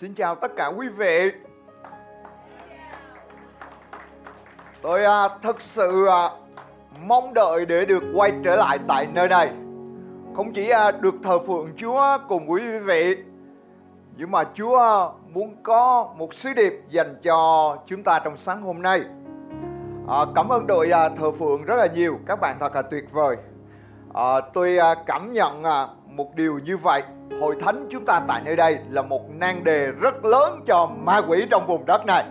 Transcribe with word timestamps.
Xin 0.00 0.14
chào 0.14 0.34
tất 0.34 0.56
cả 0.56 0.66
quý 0.66 0.88
vị. 0.88 1.32
Tôi 4.82 5.04
à, 5.04 5.28
thật 5.42 5.62
sự 5.62 6.06
à, 6.06 6.30
mong 7.00 7.34
đợi 7.34 7.66
để 7.66 7.84
được 7.84 8.02
quay 8.14 8.32
trở 8.44 8.56
lại 8.56 8.78
tại 8.88 9.06
nơi 9.12 9.28
này. 9.28 9.48
Không 10.36 10.52
chỉ 10.52 10.68
à, 10.68 10.90
được 10.90 11.14
thờ 11.22 11.38
phượng 11.46 11.72
Chúa 11.76 12.18
cùng 12.28 12.50
quý 12.50 12.78
vị, 12.78 13.16
nhưng 14.16 14.30
mà 14.30 14.44
Chúa 14.54 14.78
à, 14.78 14.96
muốn 15.32 15.56
có 15.62 16.14
một 16.16 16.34
sứ 16.34 16.54
điệp 16.54 16.72
dành 16.90 17.16
cho 17.22 17.76
chúng 17.86 18.02
ta 18.02 18.18
trong 18.18 18.36
sáng 18.36 18.62
hôm 18.62 18.82
nay. 18.82 19.02
À, 20.08 20.18
cảm 20.34 20.48
ơn 20.48 20.66
đội 20.66 20.90
à, 20.90 21.08
thờ 21.08 21.30
phượng 21.30 21.64
rất 21.64 21.76
là 21.76 21.86
nhiều, 21.86 22.18
các 22.26 22.40
bạn 22.40 22.56
thật 22.60 22.74
là 22.74 22.82
tuyệt 22.82 23.04
vời. 23.12 23.36
À, 24.14 24.40
tôi 24.54 24.78
à, 24.78 24.94
cảm 25.06 25.32
nhận 25.32 25.64
à, 25.64 25.88
một 26.06 26.34
điều 26.34 26.58
như 26.58 26.76
vậy 26.76 27.02
hội 27.40 27.56
thánh 27.60 27.86
chúng 27.90 28.04
ta 28.04 28.20
tại 28.28 28.42
nơi 28.44 28.56
đây 28.56 28.78
là 28.90 29.02
một 29.02 29.30
nan 29.30 29.64
đề 29.64 29.86
rất 30.00 30.24
lớn 30.24 30.60
cho 30.66 30.86
ma 30.86 31.20
quỷ 31.28 31.46
trong 31.50 31.66
vùng 31.66 31.86
đất 31.86 32.06
này 32.06 32.24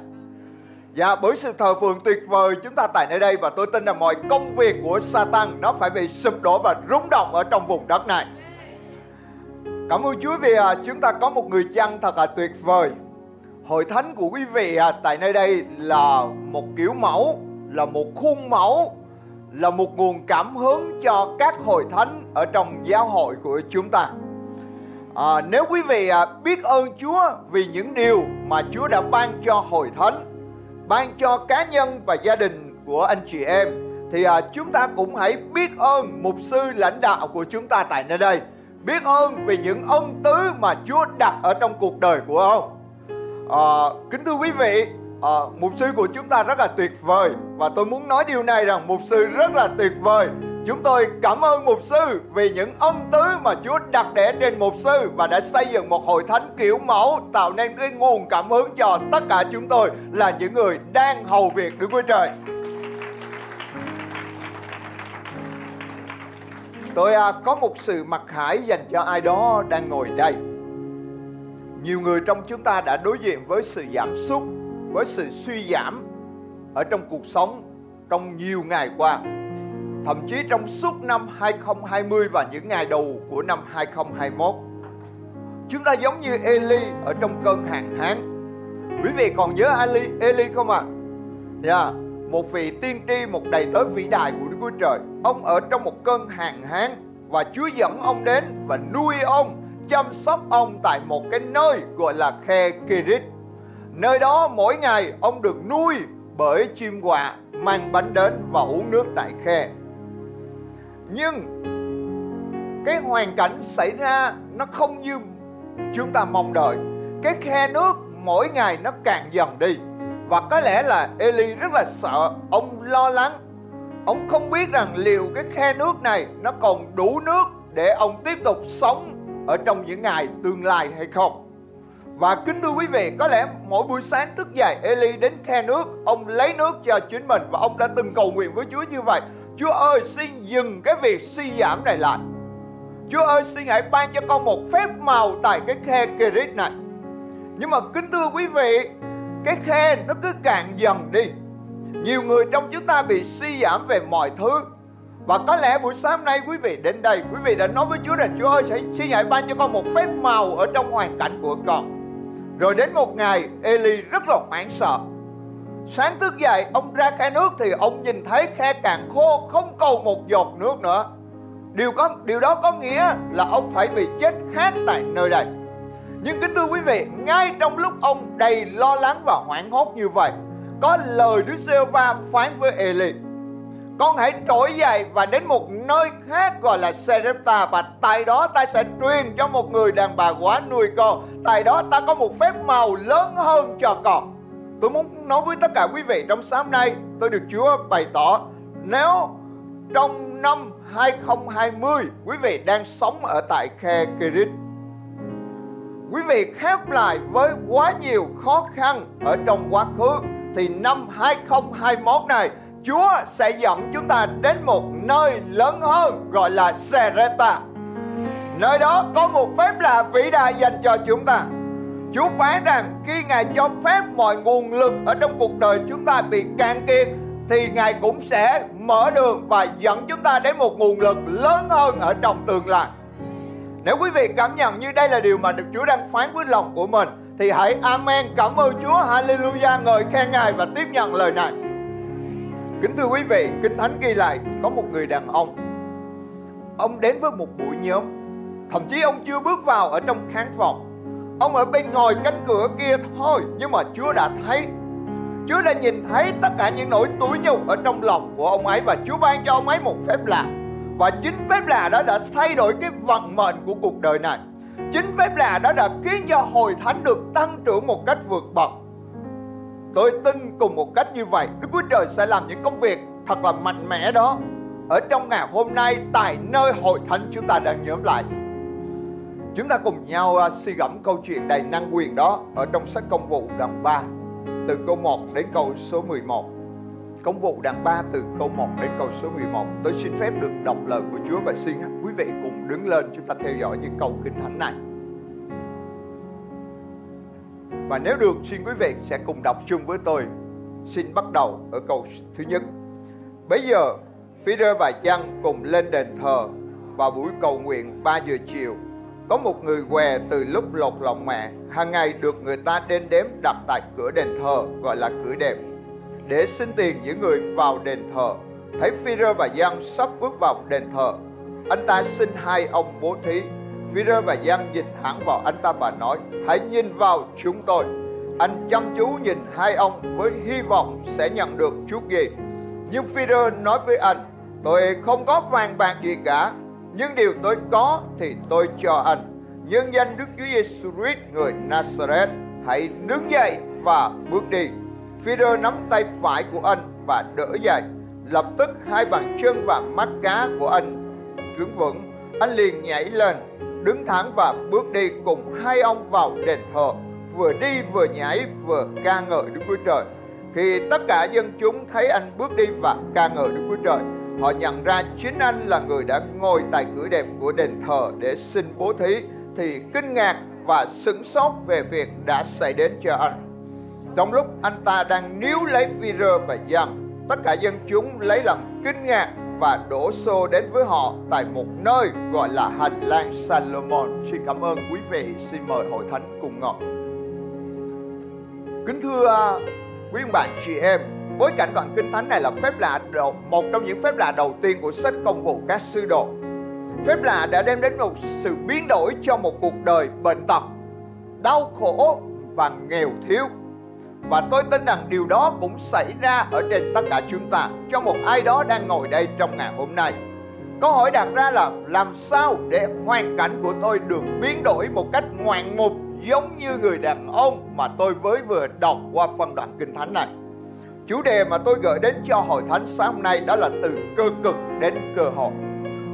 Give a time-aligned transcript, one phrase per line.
[0.95, 3.85] Và bởi sự thờ phượng tuyệt vời chúng ta tại nơi đây và tôi tin
[3.85, 7.43] là mọi công việc của Satan nó phải bị sụp đổ và rúng động ở
[7.43, 8.25] trong vùng đất này.
[9.89, 12.91] Cảm ơn Chúa vì à, chúng ta có một người chăn thật là tuyệt vời.
[13.67, 17.39] Hội thánh của quý vị à, tại nơi đây là một kiểu mẫu,
[17.71, 18.95] là một khuôn mẫu,
[19.51, 23.89] là một nguồn cảm hứng cho các hội thánh ở trong giáo hội của chúng
[23.89, 24.09] ta.
[25.17, 27.21] À, nếu quý vị à, biết ơn Chúa
[27.51, 30.25] vì những điều mà Chúa đã ban cho hội thánh,
[30.87, 33.67] ban cho cá nhân và gia đình của anh chị em,
[34.11, 37.83] thì à, chúng ta cũng hãy biết ơn mục sư lãnh đạo của chúng ta
[37.83, 38.41] tại nơi đây,
[38.83, 42.77] biết ơn vì những ân tứ mà Chúa đặt ở trong cuộc đời của ông.
[43.51, 43.65] À,
[44.11, 44.87] kính thưa quý vị,
[45.21, 47.29] à, mục sư của chúng ta rất là tuyệt vời.
[47.57, 50.29] Và tôi muốn nói điều này rằng mục sư rất là tuyệt vời.
[50.67, 54.59] Chúng tôi cảm ơn mục sư vì những ân tứ mà Chúa đặt để trên
[54.59, 58.29] mục sư và đã xây dựng một hội thánh kiểu mẫu tạo nên cái nguồn
[58.29, 62.01] cảm hứng cho tất cả chúng tôi là những người đang hầu việc Đức Chúa
[62.01, 62.29] Trời.
[66.95, 70.33] Tôi à, có một sự mặc khải dành cho ai đó đang ngồi đây.
[71.83, 74.43] Nhiều người trong chúng ta đã đối diện với sự giảm sút,
[74.91, 76.07] với sự suy giảm
[76.73, 77.63] ở trong cuộc sống
[78.09, 79.19] trong nhiều ngày qua
[80.07, 84.55] thậm chí trong suốt năm 2020 và những ngày đầu của năm 2021.
[85.69, 88.17] Chúng ta giống như Eli ở trong cơn hạn hán.
[89.03, 90.77] Quý vị còn nhớ Eli, Eli không ạ?
[90.77, 90.85] À?
[91.63, 91.93] Yeah,
[92.31, 94.99] một vị tiên tri, một đầy tớ vĩ đại của Đức Chúa Trời.
[95.23, 96.91] Ông ở trong một cơn hạn hán
[97.29, 101.79] và Chúa dẫn ông đến và nuôi ông, chăm sóc ông tại một cái nơi
[101.97, 103.21] gọi là khe Kirit.
[103.93, 105.95] Nơi đó mỗi ngày ông được nuôi
[106.37, 109.69] bởi chim quạ mang bánh đến và uống nước tại khe
[111.09, 111.63] nhưng
[112.85, 115.19] cái hoàn cảnh xảy ra nó không như
[115.95, 116.77] chúng ta mong đợi.
[117.23, 119.77] Cái khe nước mỗi ngày nó càng dần đi.
[120.29, 122.31] Và có lẽ là Eli rất là sợ.
[122.51, 123.31] Ông lo lắng.
[124.05, 128.21] Ông không biết rằng liệu cái khe nước này nó còn đủ nước để ông
[128.23, 129.13] tiếp tục sống
[129.47, 131.43] ở trong những ngày tương lai hay không.
[132.19, 135.61] Và kính thưa quý vị, có lẽ mỗi buổi sáng thức dậy, Eli đến khe
[135.61, 138.83] nước, ông lấy nước cho chính mình và ông đã từng cầu nguyện với Chúa
[138.91, 139.21] như vậy.
[139.59, 142.17] Chúa ơi, xin dừng cái việc suy giảm này lại.
[143.09, 146.71] Chúa ơi, xin hãy ban cho con một phép màu tại cái khe Kerit này.
[147.57, 148.89] Nhưng mà kính thưa quý vị,
[149.45, 151.31] Cái khe nó cứ cạn dần đi.
[152.03, 154.49] Nhiều người trong chúng ta bị suy giảm về mọi thứ.
[155.25, 157.99] Và có lẽ buổi sáng nay quý vị đến đây, Quý vị đã nói với
[158.03, 158.63] Chúa rằng, Chúa ơi
[158.93, 161.91] xin hãy ban cho con một phép màu ở trong hoàn cảnh của con.
[162.59, 164.99] Rồi đến một ngày, Eli rất là hoảng sợ.
[165.89, 169.75] Sáng thức dậy ông ra khe nước thì ông nhìn thấy khe càng khô không
[169.77, 171.05] còn một giọt nước nữa.
[171.73, 175.45] Điều có điều đó có nghĩa là ông phải bị chết khát tại nơi đây.
[176.21, 179.93] Nhưng kính thưa quý vị, ngay trong lúc ông đầy lo lắng và hoảng hốt
[179.95, 180.31] như vậy,
[180.81, 183.13] có lời Đức giê va phán với Eli.
[183.99, 188.47] Con hãy trỗi dậy và đến một nơi khác gọi là Serepta và tại đó
[188.47, 191.27] ta sẽ truyền cho một người đàn bà quá nuôi con.
[191.45, 194.36] Tại đó ta có một phép màu lớn hơn cho con.
[194.81, 198.05] Tôi muốn nói với tất cả quý vị trong sáng nay, tôi được Chúa bày
[198.13, 198.41] tỏ,
[198.83, 199.29] nếu
[199.93, 204.47] trong năm 2020 quý vị đang sống ở tại khe Kirit,
[206.11, 210.09] quý vị khép lại với quá nhiều khó khăn ở trong quá khứ,
[210.55, 212.49] thì năm 2021 này,
[212.83, 217.59] Chúa sẽ dẫn chúng ta đến một nơi lớn hơn, gọi là Sereta.
[218.57, 221.45] Nơi đó có một phép lạ vĩ đại dành cho chúng ta.
[222.13, 226.05] Chúa phán rằng khi Ngài cho phép mọi nguồn lực ở trong cuộc đời chúng
[226.05, 227.07] ta bị cạn kiệt
[227.49, 231.69] thì Ngài cũng sẽ mở đường và dẫn chúng ta đến một nguồn lực lớn
[231.69, 232.87] hơn ở trong tương lai.
[233.83, 236.45] Nếu quý vị cảm nhận như đây là điều mà được Chúa đang phán với
[236.45, 237.09] lòng của mình
[237.39, 241.51] thì hãy amen cảm ơn Chúa hallelujah ngợi khen Ngài và tiếp nhận lời này.
[242.81, 245.55] Kính thưa quý vị, Kinh Thánh ghi lại có một người đàn ông
[246.77, 248.03] Ông đến với một buổi nhóm
[248.71, 250.86] Thậm chí ông chưa bước vào ở trong khán phòng
[251.39, 254.67] Ông ở bên ngoài cánh cửa kia thôi, Nhưng mà Chúa đã thấy.
[255.47, 258.67] Chúa đã nhìn thấy tất cả những nỗi tủi nhục ở trong lòng của ông
[258.67, 260.45] ấy Và Chúa ban cho ông ấy một phép lạ.
[260.97, 264.39] Và chính phép lạ đó đã thay đổi cái vận mệnh của cuộc đời này.
[264.93, 268.43] Chính phép lạ đó đã khiến cho hội thánh được tăng trưởng một cách vượt
[268.53, 268.69] bậc.
[269.95, 272.99] Tôi tin cùng một cách như vậy, đức chúa trời sẽ làm những công việc
[273.27, 274.37] thật là mạnh mẽ đó.
[274.89, 278.23] Ở trong ngày hôm nay, tại nơi hội thánh chúng ta đang nhóm lại
[279.57, 282.87] chúng ta cùng nhau uh, suy gẫm câu chuyện đầy năng quyền đó ở trong
[282.87, 284.03] sách công vụ đoạn 3
[284.67, 286.45] từ câu 1 đến câu số 11
[287.23, 290.51] công vụ đoạn 3 từ câu 1 đến câu số 11 tôi xin phép được
[290.63, 293.77] đọc lời của Chúa và xin quý vị cùng đứng lên chúng ta theo dõi
[293.77, 294.73] những câu kinh thánh này.
[297.89, 300.23] Và nếu được xin quý vị sẽ cùng đọc chung với tôi.
[300.85, 302.05] Xin bắt đầu ở câu
[302.37, 302.61] thứ nhất.
[303.49, 303.97] Bây giờ
[304.45, 306.47] Peter và Giăng cùng lên đền thờ
[306.97, 308.75] vào buổi cầu nguyện 3 giờ chiều.
[309.29, 313.09] Có một người què từ lúc lột lòng mẹ, hàng ngày được người ta đến
[313.09, 315.55] đếm đặt tại cửa đền thờ gọi là cửa đẹp,
[316.27, 318.33] để xin tiền những người vào đền thờ.
[318.79, 321.13] Thấy Peter và Giăng sắp bước vào đền thờ,
[321.69, 323.41] anh ta xin hai ông bố thí.
[323.95, 327.85] Peter và Giăng nhìn thẳng vào anh ta và nói: Hãy nhìn vào chúng tôi.
[328.39, 332.27] Anh chăm chú nhìn hai ông với hy vọng sẽ nhận được chút gì
[332.91, 334.17] nhưng Peter nói với anh,
[334.63, 336.51] tôi không có vàng bạc gì cả,
[336.97, 339.19] nhưng điều tôi có thì tôi cho anh.
[339.65, 342.27] Nhân danh Đức Chúa Giêsu Christ người Nazareth,
[342.67, 344.69] hãy đứng dậy và bước đi.
[345.25, 347.81] Peter nắm tay phải của anh và đỡ dậy.
[348.31, 351.13] Lập tức hai bàn chân và mắt cá của anh
[351.59, 352.11] đứng vững.
[352.39, 353.35] Anh liền nhảy lên,
[353.83, 356.91] đứng thẳng và bước đi cùng hai ông vào đền thờ.
[357.35, 360.03] Vừa đi vừa nhảy vừa ca ngợi Đức Chúa Trời.
[360.55, 363.99] Khi tất cả dân chúng thấy anh bước đi và ca ngợi Đức Chúa Trời,
[364.41, 368.11] họ nhận ra chính anh là người đã ngồi tại cửa đẹp của đền thờ
[368.19, 369.15] để xin bố thí,
[369.55, 373.43] thì kinh ngạc và sửng sốt về việc đã xảy đến cho anh.
[374.15, 378.43] Trong lúc anh ta đang níu lấy Peter và Giam, tất cả dân chúng lấy
[378.43, 383.01] làm kinh ngạc và đổ xô đến với họ tại một nơi gọi là hành
[383.01, 384.25] lang Salomon.
[384.31, 386.79] Xin cảm ơn quý vị, xin mời hội thánh cùng ngồi.
[388.87, 389.51] Kính thưa à,
[390.13, 393.35] quý ông bạn chị em bối cảnh đoạn kinh thánh này là phép lạ đầu,
[393.49, 396.27] một trong những phép lạ đầu tiên của sách công vụ các sư đồ.
[397.05, 398.13] Phép lạ đã đem đến một
[398.43, 400.63] sự biến đổi cho một cuộc đời bệnh tật
[401.43, 402.21] đau khổ
[402.55, 403.45] và nghèo thiếu.
[404.29, 407.69] Và tôi tin rằng điều đó cũng xảy ra ở trên tất cả chúng ta
[407.91, 410.13] cho một ai đó đang ngồi đây trong ngày hôm nay.
[410.81, 414.89] Câu hỏi đặt ra là làm sao để hoàn cảnh của tôi được biến đổi
[414.89, 415.91] một cách ngoạn mục
[416.21, 420.13] giống như người đàn ông mà tôi mới vừa đọc qua phân đoạn kinh thánh
[420.13, 420.27] này.
[421.07, 423.91] Chủ đề mà tôi gửi đến cho hội thánh sáng hôm nay đó là từ
[424.17, 425.51] cơ cực đến cơ hội.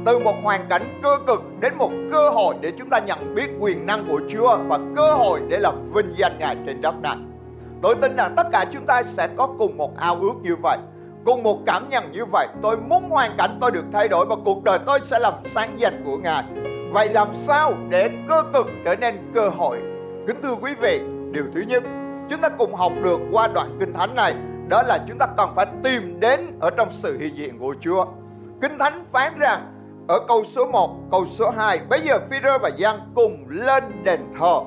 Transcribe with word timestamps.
Từ 0.06 0.18
một 0.18 0.34
hoàn 0.42 0.68
cảnh 0.68 1.00
cơ 1.02 1.18
cực 1.26 1.42
đến 1.60 1.74
một 1.78 1.90
cơ 2.12 2.30
hội 2.30 2.54
để 2.60 2.72
chúng 2.78 2.90
ta 2.90 2.98
nhận 2.98 3.34
biết 3.34 3.50
quyền 3.60 3.86
năng 3.86 4.04
của 4.08 4.20
Chúa 4.32 4.58
và 4.68 4.78
cơ 4.96 5.14
hội 5.14 5.40
để 5.48 5.58
làm 5.58 5.92
vinh 5.92 6.14
danh 6.16 6.38
Ngài 6.38 6.56
trên 6.66 6.80
đất 6.80 6.94
này. 7.02 7.16
Tôi 7.82 7.94
tin 7.94 8.16
rằng 8.16 8.34
tất 8.36 8.46
cả 8.52 8.64
chúng 8.72 8.86
ta 8.86 9.02
sẽ 9.02 9.28
có 9.36 9.48
cùng 9.58 9.76
một 9.76 9.96
ao 9.96 10.16
ước 10.20 10.34
như 10.42 10.56
vậy 10.62 10.78
cùng 11.24 11.42
một 11.42 11.58
cảm 11.66 11.88
nhận 11.88 12.12
như 12.12 12.24
vậy 12.24 12.48
tôi 12.62 12.76
muốn 12.76 13.10
hoàn 13.10 13.30
cảnh 13.38 13.58
tôi 13.60 13.70
được 13.70 13.84
thay 13.92 14.08
đổi 14.08 14.26
và 14.26 14.36
cuộc 14.44 14.64
đời 14.64 14.78
tôi 14.86 15.00
sẽ 15.04 15.18
làm 15.18 15.34
sáng 15.44 15.80
danh 15.80 16.02
của 16.04 16.16
ngài 16.16 16.44
vậy 16.92 17.08
làm 17.08 17.28
sao 17.34 17.74
để 17.88 18.10
cơ 18.28 18.42
cực 18.52 18.66
trở 18.84 18.94
nên 18.96 19.14
cơ 19.34 19.48
hội 19.48 19.80
Kính 20.26 20.36
thưa 20.42 20.54
quý 20.60 20.74
vị, 20.80 21.00
điều 21.30 21.44
thứ 21.54 21.60
nhất 21.60 21.82
chúng 22.30 22.40
ta 22.40 22.48
cùng 22.48 22.74
học 22.74 22.92
được 23.02 23.20
qua 23.32 23.48
đoạn 23.48 23.76
kinh 23.80 23.92
thánh 23.92 24.14
này 24.14 24.34
đó 24.68 24.82
là 24.82 24.98
chúng 25.08 25.18
ta 25.18 25.26
cần 25.36 25.52
phải 25.56 25.66
tìm 25.82 26.20
đến 26.20 26.40
ở 26.60 26.70
trong 26.70 26.88
sự 26.90 27.18
hiện 27.18 27.36
diện 27.36 27.58
của 27.58 27.74
Chúa. 27.80 28.04
Kinh 28.62 28.78
thánh 28.78 29.04
phán 29.12 29.38
rằng 29.38 29.60
ở 30.08 30.20
câu 30.28 30.44
số 30.44 30.66
1, 30.66 30.96
câu 31.10 31.26
số 31.26 31.50
2, 31.50 31.80
bây 31.88 32.00
giờ 32.00 32.18
Peter 32.30 32.60
và 32.62 32.70
Giăng 32.76 32.98
cùng 33.14 33.44
lên 33.48 33.84
đền 34.04 34.20
thờ. 34.40 34.60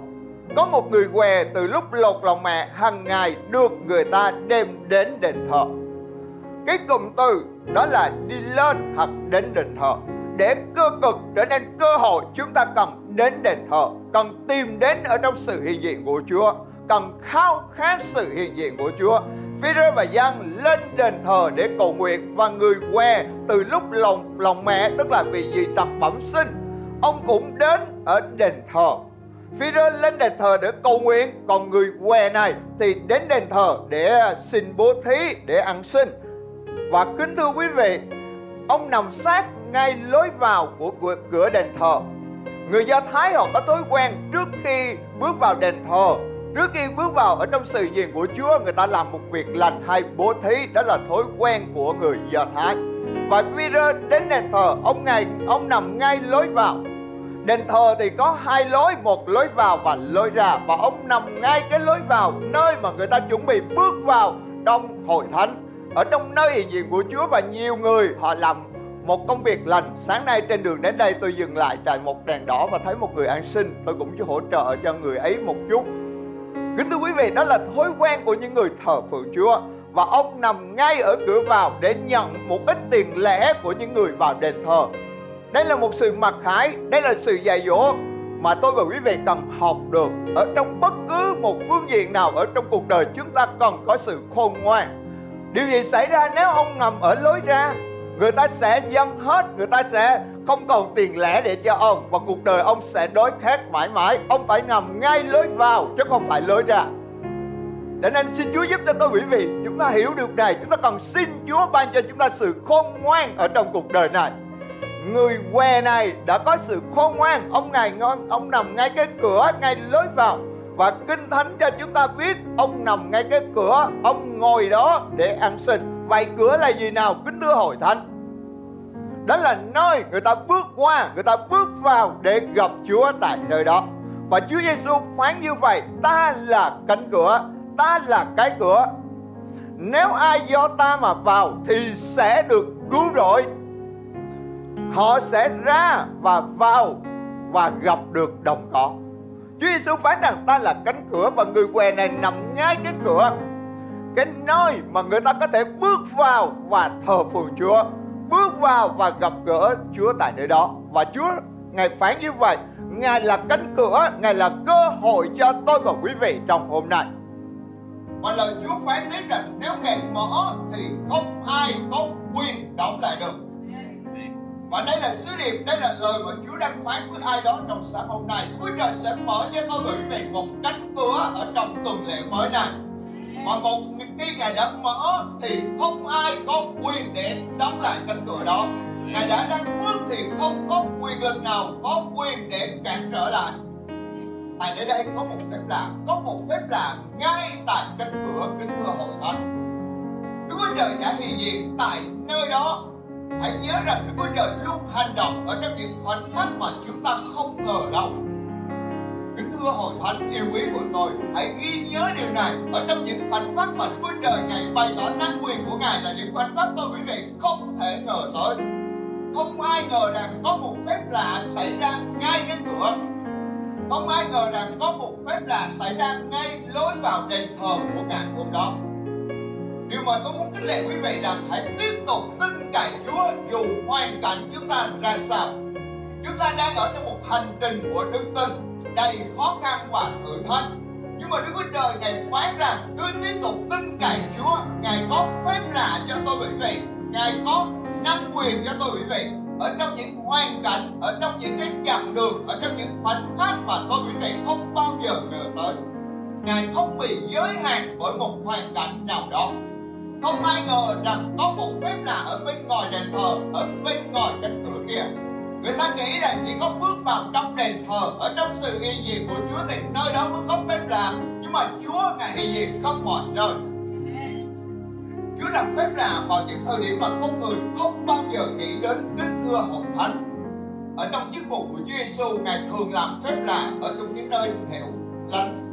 Có 0.55 0.65
một 0.65 0.91
người 0.91 1.07
què 1.13 1.43
từ 1.43 1.67
lúc 1.67 1.93
lột 1.93 2.15
lòng 2.23 2.43
mẹ 2.43 2.69
hàng 2.73 3.03
ngày 3.03 3.35
được 3.51 3.71
người 3.87 4.03
ta 4.03 4.31
đem 4.47 4.67
đến 4.89 5.17
đền 5.19 5.47
thờ. 5.51 5.65
Cái 6.67 6.77
cụm 6.87 7.01
từ 7.17 7.45
đó 7.73 7.85
là 7.85 8.11
đi 8.27 8.35
lên 8.55 8.93
hoặc 8.95 9.09
đến 9.29 9.53
đền 9.53 9.75
thờ. 9.79 9.95
Để 10.37 10.55
cơ 10.75 10.89
cực 11.01 11.15
trở 11.35 11.45
nên 11.45 11.63
cơ 11.79 11.97
hội 11.97 12.23
chúng 12.33 12.53
ta 12.53 12.65
cần 12.75 13.13
đến 13.15 13.33
đền 13.43 13.57
thờ 13.69 13.87
cần 14.13 14.45
tìm 14.47 14.79
đến 14.79 14.97
ở 15.03 15.17
trong 15.17 15.35
sự 15.37 15.63
hiện 15.63 15.83
diện 15.83 16.05
của 16.05 16.21
Chúa 16.29 16.53
cần 16.89 17.19
khao 17.21 17.63
khát 17.75 18.03
sự 18.03 18.33
hiện 18.33 18.57
diện 18.57 18.77
của 18.77 18.91
Chúa 18.99 19.19
Peter 19.61 19.93
và 19.95 20.03
Giăng 20.03 20.53
lên 20.63 20.79
đền 20.97 21.13
thờ 21.25 21.49
để 21.55 21.69
cầu 21.77 21.93
nguyện 21.93 22.35
và 22.35 22.49
người 22.49 22.75
que 22.93 23.25
từ 23.47 23.63
lúc 23.63 23.91
lòng 23.91 24.39
lòng 24.39 24.65
mẹ, 24.65 24.89
tức 24.97 25.11
là 25.11 25.23
vì 25.23 25.51
dị 25.55 25.65
tật 25.75 25.87
bẩm 25.99 26.19
sinh. 26.21 26.47
Ông 27.01 27.23
cũng 27.27 27.57
đến 27.57 27.79
ở 28.05 28.21
đền 28.35 28.53
thờ. 28.73 28.95
Peter 29.59 30.01
lên 30.01 30.17
đền 30.17 30.31
thờ 30.39 30.57
để 30.61 30.71
cầu 30.83 30.99
nguyện. 30.99 31.45
Còn 31.47 31.69
người 31.69 31.91
què 32.03 32.29
này 32.29 32.53
thì 32.79 32.93
đến 33.07 33.21
đền 33.29 33.43
thờ 33.49 33.77
để 33.89 34.35
xin 34.45 34.73
bố 34.77 34.93
thí, 35.05 35.35
để 35.45 35.57
ăn 35.57 35.83
xin. 35.83 36.09
Và 36.91 37.05
kính 37.17 37.35
thưa 37.35 37.51
quý 37.55 37.67
vị, 37.75 37.99
ông 38.67 38.89
nằm 38.89 39.11
sát 39.11 39.45
ngay 39.71 39.95
lối 40.09 40.29
vào 40.39 40.67
của 40.77 41.15
cửa 41.31 41.49
đền 41.49 41.65
thờ. 41.79 41.99
Người 42.71 42.85
Do 42.85 43.01
Thái 43.13 43.33
họ 43.33 43.47
có 43.53 43.61
thói 43.67 43.81
quen 43.89 44.11
trước 44.33 44.47
khi 44.63 44.95
bước 45.19 45.39
vào 45.39 45.55
đền 45.55 45.75
thờ 45.89 46.15
Trước 46.57 46.71
khi 46.73 46.87
bước 46.97 47.13
vào 47.13 47.35
ở 47.35 47.45
trong 47.45 47.65
sự 47.65 47.83
diện 47.93 48.11
của 48.13 48.27
Chúa, 48.37 48.59
Người 48.63 48.73
ta 48.73 48.87
làm 48.87 49.11
một 49.11 49.19
việc 49.31 49.45
lành 49.55 49.81
hay 49.87 50.03
bố 50.17 50.33
thí, 50.43 50.55
Đó 50.73 50.81
là 50.81 50.97
thói 51.09 51.23
quen 51.37 51.61
của 51.75 51.93
người 51.93 52.17
Do 52.29 52.45
Thái. 52.55 52.75
Và 53.29 53.43
Peter 53.57 53.95
đến 54.09 54.29
đền 54.29 54.51
thờ, 54.51 54.75
Ông 54.83 55.03
ngày, 55.03 55.25
ông 55.47 55.69
nằm 55.69 55.97
ngay 55.97 56.19
lối 56.27 56.47
vào. 56.47 56.75
Đền 57.45 57.59
thờ 57.67 57.95
thì 57.99 58.09
có 58.09 58.37
hai 58.43 58.65
lối, 58.69 58.93
Một 59.03 59.29
lối 59.29 59.47
vào 59.47 59.77
và 59.77 59.95
lối 59.95 60.29
ra, 60.29 60.57
Và 60.67 60.75
ông 60.75 61.07
nằm 61.07 61.41
ngay 61.41 61.63
cái 61.69 61.79
lối 61.79 61.99
vào 62.09 62.33
Nơi 62.41 62.75
mà 62.81 62.91
người 62.91 63.07
ta 63.07 63.19
chuẩn 63.19 63.45
bị 63.45 63.61
bước 63.75 63.93
vào 64.03 64.35
Trong 64.65 65.07
hội 65.07 65.25
thánh. 65.33 65.63
Ở 65.95 66.03
trong 66.03 66.35
nơi 66.35 66.53
hiện 66.53 66.71
diện 66.71 66.89
của 66.89 67.03
Chúa 67.11 67.27
Và 67.31 67.39
nhiều 67.51 67.77
người 67.77 68.09
họ 68.19 68.33
làm 68.33 68.63
một 69.05 69.27
công 69.27 69.43
việc 69.43 69.67
lành. 69.67 69.83
Sáng 69.97 70.25
nay 70.25 70.41
trên 70.49 70.63
đường 70.63 70.81
đến 70.81 70.97
đây, 70.97 71.15
tôi 71.21 71.33
dừng 71.33 71.57
lại 71.57 71.77
tại 71.85 71.99
một 71.99 72.25
đèn 72.25 72.45
đỏ 72.45 72.67
và 72.71 72.77
thấy 72.77 72.95
một 72.95 73.15
người 73.15 73.27
ăn 73.27 73.43
xin 73.45 73.73
tôi 73.85 73.95
cũng 73.99 74.11
hỗ 74.27 74.39
trợ 74.51 74.75
cho 74.83 74.93
người 74.93 75.17
ấy 75.17 75.37
một 75.37 75.55
chút 75.69 75.85
kính 76.77 76.89
thưa 76.89 76.97
quý 76.97 77.11
vị, 77.17 77.31
đó 77.31 77.43
là 77.43 77.59
thói 77.75 77.89
quen 77.99 78.19
của 78.25 78.33
những 78.33 78.53
người 78.53 78.69
thờ 78.85 79.01
phượng 79.11 79.31
chúa. 79.35 79.61
Và 79.91 80.03
ông 80.03 80.41
nằm 80.41 80.75
ngay 80.75 81.01
ở 81.01 81.17
cửa 81.27 81.41
vào 81.47 81.71
để 81.79 81.95
nhận 82.05 82.47
một 82.49 82.59
ít 82.67 82.77
tiền 82.91 83.13
lẻ 83.15 83.53
của 83.63 83.71
những 83.71 83.93
người 83.93 84.11
vào 84.11 84.33
đền 84.39 84.55
thờ. 84.65 84.87
Đây 85.51 85.65
là 85.65 85.75
một 85.75 85.93
sự 85.93 86.13
mặc 86.17 86.35
khải, 86.43 86.75
đây 86.89 87.01
là 87.01 87.13
sự 87.17 87.33
dạy 87.33 87.63
dỗ 87.65 87.93
mà 88.39 88.55
tôi 88.55 88.71
và 88.71 88.83
quý 88.83 88.95
vị 89.03 89.17
cần 89.25 89.41
học 89.59 89.77
được 89.89 90.09
ở 90.35 90.47
trong 90.55 90.79
bất 90.79 90.93
cứ 91.09 91.35
một 91.41 91.55
phương 91.69 91.89
diện 91.89 92.13
nào 92.13 92.31
ở 92.35 92.45
trong 92.55 92.65
cuộc 92.69 92.87
đời 92.87 93.05
chúng 93.15 93.29
ta 93.29 93.47
cần 93.59 93.83
có 93.87 93.97
sự 93.97 94.19
khôn 94.35 94.53
ngoan. 94.63 95.03
Điều 95.53 95.67
gì 95.67 95.83
xảy 95.83 96.07
ra 96.07 96.29
nếu 96.35 96.49
ông 96.49 96.79
nằm 96.79 97.01
ở 97.01 97.15
lối 97.21 97.39
ra? 97.45 97.73
Người 98.19 98.31
ta 98.31 98.47
sẽ 98.47 98.81
dâng 98.89 99.19
hết, 99.19 99.45
người 99.57 99.67
ta 99.67 99.83
sẽ 99.83 100.21
không 100.47 100.67
còn 100.67 100.93
tiền 100.95 101.19
lẻ 101.19 101.41
để 101.41 101.55
cho 101.55 101.73
ông, 101.73 102.07
và 102.11 102.19
cuộc 102.19 102.43
đời 102.43 102.61
ông 102.61 102.81
sẽ 102.85 103.07
đói 103.07 103.31
khát 103.41 103.71
mãi 103.71 103.89
mãi. 103.89 104.19
Ông 104.29 104.47
phải 104.47 104.61
nằm 104.61 104.99
ngay 104.99 105.23
lối 105.23 105.47
vào, 105.47 105.87
chứ 105.97 106.03
không 106.09 106.27
phải 106.27 106.41
lối 106.41 106.63
ra. 106.63 106.85
Để 108.01 108.09
nên 108.13 108.33
xin 108.33 108.51
Chúa 108.53 108.63
giúp 108.63 108.81
cho 108.85 108.93
tôi 108.93 109.09
quý 109.09 109.21
vị, 109.29 109.47
Chúng 109.65 109.79
ta 109.79 109.89
hiểu 109.89 110.13
được 110.13 110.35
này, 110.35 110.55
Chúng 110.59 110.69
ta 110.69 110.77
cần 110.77 110.99
xin 110.99 111.29
Chúa 111.47 111.67
ban 111.71 111.87
cho 111.93 112.01
chúng 112.01 112.17
ta 112.17 112.29
sự 112.29 112.55
khôn 112.65 112.85
ngoan 113.01 113.37
Ở 113.37 113.47
trong 113.47 113.67
cuộc 113.73 113.91
đời 113.91 114.09
này. 114.09 114.31
Người 115.13 115.39
què 115.53 115.81
này 115.81 116.13
đã 116.25 116.37
có 116.37 116.57
sự 116.57 116.81
khôn 116.95 117.17
ngoan. 117.17 117.49
Ông 117.51 117.71
này 117.71 117.91
ngon, 117.91 118.29
Ông 118.29 118.51
nằm 118.51 118.75
ngay 118.75 118.89
cái 118.95 119.07
cửa, 119.21 119.51
Ngay 119.61 119.75
lối 119.91 120.05
vào. 120.15 120.37
Và 120.75 120.91
Kinh 121.07 121.29
Thánh 121.29 121.57
cho 121.59 121.69
chúng 121.79 121.93
ta 121.93 122.07
biết, 122.07 122.37
Ông 122.57 122.83
nằm 122.83 123.11
ngay 123.11 123.23
cái 123.29 123.41
cửa, 123.55 123.89
Ông 124.03 124.39
ngồi 124.39 124.69
đó 124.69 125.07
để 125.17 125.37
ăn 125.41 125.59
xin. 125.59 126.07
Vậy 126.07 126.27
cửa 126.37 126.57
là 126.57 126.67
gì 126.67 126.91
nào? 126.91 127.15
Kính 127.25 127.39
thưa 127.41 127.53
hội 127.53 127.77
thánh 127.81 128.16
đó 129.27 129.37
là 129.37 129.57
nơi 129.73 130.03
người 130.11 130.21
ta 130.21 130.35
bước 130.47 130.65
qua, 130.75 131.09
người 131.13 131.23
ta 131.23 131.37
bước 131.49 131.67
vào 131.81 132.15
để 132.21 132.39
gặp 132.53 132.71
Chúa 132.87 133.11
tại 133.19 133.37
nơi 133.49 133.63
đó. 133.63 133.83
Và 134.29 134.39
Chúa 134.39 134.59
Giêsu 134.61 134.91
phán 135.17 135.41
như 135.41 135.53
vậy, 135.53 135.81
ta 136.03 136.33
là 136.47 136.77
cánh 136.87 137.09
cửa, 137.11 137.49
ta 137.77 137.99
là 138.07 138.25
cái 138.37 138.51
cửa. 138.59 138.85
Nếu 139.77 140.11
ai 140.11 140.41
do 140.47 140.67
ta 140.67 140.97
mà 140.97 141.13
vào 141.13 141.53
thì 141.67 141.93
sẽ 141.95 142.41
được 142.41 142.65
cứu 142.91 143.03
rỗi. 143.15 143.45
Họ 144.93 145.19
sẽ 145.19 145.49
ra 145.63 146.05
và 146.21 146.41
vào 146.41 147.01
và 147.51 147.71
gặp 147.81 147.99
được 148.11 148.43
đồng 148.43 148.69
cỏ. 148.73 148.91
Chúa 149.61 149.67
Giêsu 149.67 149.95
phán 150.03 150.21
rằng 150.21 150.43
ta 150.47 150.59
là 150.59 150.75
cánh 150.85 151.09
cửa 151.11 151.29
và 151.35 151.43
người 151.43 151.67
què 151.73 151.91
này 151.91 152.09
nằm 152.21 152.55
ngay 152.55 152.77
cái 152.83 152.93
cửa, 153.05 153.31
cái 154.15 154.25
nơi 154.45 154.81
mà 154.91 155.01
người 155.01 155.21
ta 155.21 155.33
có 155.33 155.47
thể 155.47 155.63
bước 155.63 155.99
vào 156.17 156.51
và 156.69 156.91
thờ 157.05 157.23
phượng 157.33 157.49
Chúa 157.59 157.83
bước 158.29 158.59
vào 158.59 158.87
và 158.87 159.09
gặp 159.09 159.33
gỡ 159.45 159.75
Chúa 159.95 160.13
tại 160.19 160.33
nơi 160.35 160.47
đó 160.47 160.75
và 160.91 161.05
Chúa 161.13 161.31
Ngài 161.71 161.89
phán 161.89 162.19
như 162.19 162.31
vậy 162.31 162.57
Ngài 162.89 163.21
là 163.21 163.37
cánh 163.49 163.73
cửa 163.77 164.09
Ngài 164.19 164.33
là 164.33 164.51
cơ 164.67 164.89
hội 165.01 165.29
cho 165.37 165.53
tôi 165.65 165.79
và 165.79 165.93
quý 166.01 166.11
vị 166.21 166.39
trong 166.47 166.69
hôm 166.69 166.89
nay 166.89 167.05
và 168.21 168.33
lời 168.33 168.55
Chúa 168.63 168.75
phán 168.85 169.09
tiếp 169.11 169.23
rằng 169.29 169.59
nếu 169.59 169.71
ngài 169.83 169.99
mở 170.13 170.55
thì 170.73 170.83
không 171.09 171.43
ai 171.47 171.73
có 171.91 172.07
quyền 172.33 172.75
đóng 172.75 172.99
lại 173.01 173.17
được 173.19 173.47
và 174.71 174.83
đây 174.85 174.99
là 175.01 175.15
sứ 175.15 175.31
điệp, 175.37 175.63
đây 175.65 175.77
là 175.81 175.95
lời 175.99 176.13
mà 176.25 176.31
Chúa 176.45 176.57
đang 176.57 176.85
phán 176.85 177.11
với 177.11 177.21
ai 177.25 177.41
đó 177.45 177.59
trong 177.67 177.85
sáng 177.85 178.07
hôm 178.07 178.27
nay. 178.27 178.47
Chúa 178.59 178.69
trời 178.77 178.93
sẽ 178.95 179.15
mở 179.25 179.49
cho 179.53 179.61
tôi 179.69 179.83
và 179.83 179.91
quý 179.91 180.03
vị 180.09 180.29
một 180.31 180.45
cánh 180.63 180.93
cửa 180.95 181.31
ở 181.35 181.51
trong 181.55 181.75
tuần 181.85 182.07
lễ 182.07 182.21
mới 182.29 182.49
này. 182.49 182.67
Mà 183.47 183.59
một 183.59 183.79
cái 184.17 184.27
ngày 184.37 184.53
đã 184.53 184.71
mở 184.83 185.25
thì 185.41 185.61
không 185.79 186.07
ai 186.07 186.37
có 186.47 186.65
quyền 186.83 187.13
để 187.13 187.41
đóng 187.57 187.81
lại 187.81 187.99
cánh 188.07 188.21
cửa 188.25 188.43
đó. 188.45 188.65
Ngài 189.05 189.27
đã 189.27 189.47
đang 189.49 189.81
phước 189.81 190.01
thì 190.09 190.17
không 190.39 190.65
có 190.69 190.85
quyền 191.01 191.23
lực 191.23 191.43
nào 191.43 191.71
có 191.83 192.05
quyền 192.15 192.49
để 192.49 192.79
cản 192.83 192.99
trở 193.11 193.29
lại. 193.29 193.53
Tại 194.59 194.73
nơi 194.75 194.85
đây 194.85 195.05
có 195.15 195.23
một 195.23 195.35
phép 195.51 195.59
lạ, 195.67 195.89
có 196.07 196.19
một 196.19 196.39
phép 196.49 196.59
lạ 196.69 196.97
ngay 197.19 197.51
tại 197.67 197.85
cánh 197.97 198.25
cửa 198.25 198.49
kính 198.59 198.67
thưa 198.67 198.91
hội 198.97 199.09
thánh. 199.21 199.53
Đức 200.49 200.55
Chúa 200.59 200.75
Trời 200.77 200.95
đã 201.01 201.13
hiện 201.19 201.39
diện 201.39 201.75
tại 201.77 202.01
nơi 202.27 202.49
đó. 202.49 202.85
Hãy 203.41 203.51
nhớ 203.63 203.73
rằng 203.85 204.01
Đức 204.07 204.13
Chúa 204.17 204.35
Trời 204.35 204.51
luôn 204.65 204.81
hành 204.93 205.15
động 205.15 205.47
ở 205.47 205.59
trong 205.61 205.71
những 205.77 206.01
khoảnh 206.03 206.23
khắc 206.35 206.47
mà 206.59 206.67
chúng 206.87 207.03
ta 207.03 207.17
không 207.35 207.65
ngờ 207.65 207.79
đâu. 207.91 208.11
Kính 209.37 209.51
thưa 209.51 209.71
hội 209.71 209.93
thánh, 210.03 210.31
yêu 210.33 210.45
quý 210.53 210.61
của 210.73 210.83
tôi, 210.93 211.11
Hãy 211.35 211.53
ghi 211.59 211.89
nhớ 211.89 212.09
điều 212.17 212.33
này. 212.33 212.51
Ở 212.73 212.85
trong 212.87 213.05
những 213.05 213.29
khoảnh 213.29 213.55
khắc 213.55 213.69
mà 213.75 213.89
Chúa 214.01 214.11
Trời 214.23 214.41
ngày 214.49 214.65
bày 214.73 214.93
tỏ 214.97 215.09
năng 215.09 215.43
quyền 215.43 215.65
của 215.69 215.77
Ngài 215.77 216.01
Là 216.01 216.13
những 216.17 216.33
khoảnh 216.33 216.55
khắc 216.55 216.67
tôi 216.77 216.89
quý 216.93 216.99
vị 217.07 217.23
không 217.39 217.77
thể 217.79 218.01
ngờ 218.05 218.31
tới. 218.33 218.55
Không 219.35 219.61
ai 219.61 219.83
ngờ 219.89 220.11
rằng 220.13 220.41
có 220.43 220.57
một 220.57 220.75
phép 220.87 221.03
lạ 221.09 221.41
xảy 221.45 221.77
ra 221.79 221.99
ngay 222.19 222.41
trên 222.47 222.57
cửa. 222.65 222.97
Không 223.89 224.07
ai 224.07 224.25
ngờ 224.31 224.49
rằng 224.51 224.77
có 224.79 224.91
một 224.91 225.13
phép 225.27 225.39
lạ 225.45 225.69
xảy 225.71 225.93
ra 225.93 226.19
ngay 226.29 226.59
lối 226.73 226.93
vào 227.01 227.27
đền 227.29 227.47
thờ 227.59 227.75
của 227.95 228.01
ngài 228.07 228.25
hôm 228.37 228.51
đó. 228.51 228.73
Điều 229.89 230.01
mà 230.05 230.19
tôi 230.23 230.33
muốn 230.37 230.51
kính 230.53 230.67
lệ 230.67 230.83
quý 230.87 230.95
vị 231.03 231.19
rằng 231.21 231.47
hãy 231.49 231.75
tiếp 231.79 232.03
tục 232.07 232.23
tin 232.39 232.71
cậy 232.73 232.91
Chúa 233.05 233.27
dù 233.51 233.65
hoàn 233.87 234.21
cảnh 234.21 234.51
chúng 234.53 234.69
ta 234.69 234.89
ra 235.01 235.17
sao. 235.17 235.47
Chúng 236.25 236.37
ta 236.37 236.53
đang 236.57 236.75
ở 236.75 236.91
trong 236.93 237.05
một 237.05 237.19
hành 237.29 237.57
trình 237.61 237.91
của 237.93 238.05
đức 238.11 238.23
tin 238.35 238.67
đầy 238.97 239.19
khó 239.37 239.57
khăn 239.63 239.87
và 239.91 240.11
thử 240.25 240.41
thách. 240.49 240.65
Nhưng 241.17 241.29
mà 241.29 241.37
Đức 241.41 241.53
Chúa 241.55 241.63
Trời, 241.73 241.93
Ngài 242.01 242.25
phán 242.31 242.57
rằng 242.57 242.95
cứ 242.97 243.03
tiếp 243.23 243.39
tục 243.41 243.55
tin 243.69 243.97
cậy 243.99 244.19
Chúa. 244.37 244.57
Ngài 244.81 245.05
có 245.09 245.27
phép 245.45 245.61
lạ 245.73 245.99
cho 246.07 246.15
tôi 246.25 246.35
quý 246.39 246.47
vị 246.59 246.81
Ngài 247.11 247.33
có 247.45 247.67
năng 248.03 248.31
quyền 248.35 248.65
cho 248.65 248.71
tôi 248.79 248.89
quý 248.93 249.03
vị 249.09 249.29
ở 249.59 249.75
trong 249.79 249.95
những 249.95 250.15
hoàn 250.15 250.63
cảnh, 250.63 250.97
ở 251.01 251.17
trong 251.21 251.31
những 251.39 251.59
cái 251.59 251.71
chặng 251.85 252.13
đường, 252.15 252.47
ở 252.47 252.59
trong 252.61 252.77
những 252.77 253.03
khoảnh 253.03 253.35
khắc 253.37 253.59
mà 253.65 253.79
tôi 253.89 253.99
quý 254.07 254.13
vị 254.21 254.33
không 254.45 254.73
bao 254.73 254.99
giờ 255.03 255.21
ngờ 255.31 255.43
tới. 255.55 255.73
Ngài 256.43 256.67
không 256.73 256.97
bị 256.97 257.17
giới 257.29 257.53
hạn 257.63 257.97
bởi 257.99 258.17
một 258.17 258.37
hoàn 258.45 258.73
cảnh 258.75 259.05
nào 259.05 259.27
đó. 259.31 259.51
Không 260.23 260.43
ai 260.43 260.61
ngờ 260.67 260.95
rằng 261.05 261.35
có 261.37 261.53
một 261.57 261.71
phép 261.81 261.97
lạ 262.05 262.23
ở 262.25 262.41
bên 262.45 262.67
ngoài 262.67 262.91
đền 262.91 263.11
thờ, 263.13 263.37
ở 263.53 263.67
bên 263.85 264.11
ngoài 264.11 264.33
cánh 264.41 264.65
cửa 264.65 264.79
kia 264.87 265.26
người 265.63 265.73
ta 265.77 265.93
nghĩ 265.95 266.19
rằng 266.19 266.43
chỉ 266.47 266.53
có 266.59 266.75
bước 266.81 266.95
vào 267.05 267.23
trong 267.33 267.55
đền 267.55 267.85
thờ 267.87 268.11
ở 268.19 268.33
trong 268.37 268.57
sự 268.61 268.79
hiện 268.79 269.05
diện 269.05 269.27
của 269.27 269.35
chúa 269.35 269.63
thì 269.69 269.75
nơi 269.93 270.13
đó 270.13 270.27
mới 270.29 270.41
có 270.47 270.63
phép 270.69 270.79
lạ 270.89 271.13
nhưng 271.41 271.51
mà 271.51 271.69
chúa 271.83 272.01
ngài 272.17 272.31
hiện 272.37 272.53
diện 272.53 272.79
không 272.83 273.05
mọi 273.05 273.23
nơi 273.33 273.53
Chúa 275.39 275.49
làm 275.49 275.75
phép 275.77 275.89
lạ 275.95 276.25
vào 276.27 276.45
những 276.47 276.59
thời 276.65 276.81
điểm 276.81 276.99
mà 276.99 277.09
con 277.21 277.39
người 277.39 277.55
không 277.77 278.05
bao 278.05 278.23
giờ 278.33 278.47
nghĩ 278.57 278.81
đến 278.81 279.15
kính 279.17 279.43
thưa 279.43 279.57
hội 279.57 279.85
thánh. 279.97 280.23
Ở 280.97 281.09
trong 281.11 281.31
chức 281.35 281.43
vụ 281.49 281.67
của 281.71 281.77
Chúa 281.77 281.97
Giêsu, 281.97 282.37
Ngài 282.37 282.59
thường 282.69 282.93
làm 282.93 283.21
phép 283.23 283.35
lạ 283.45 283.71
ở 283.81 283.95
trong 283.97 284.15
những 284.15 284.29
nơi 284.29 284.51
hẻo 284.71 284.85
lánh, 285.29 285.63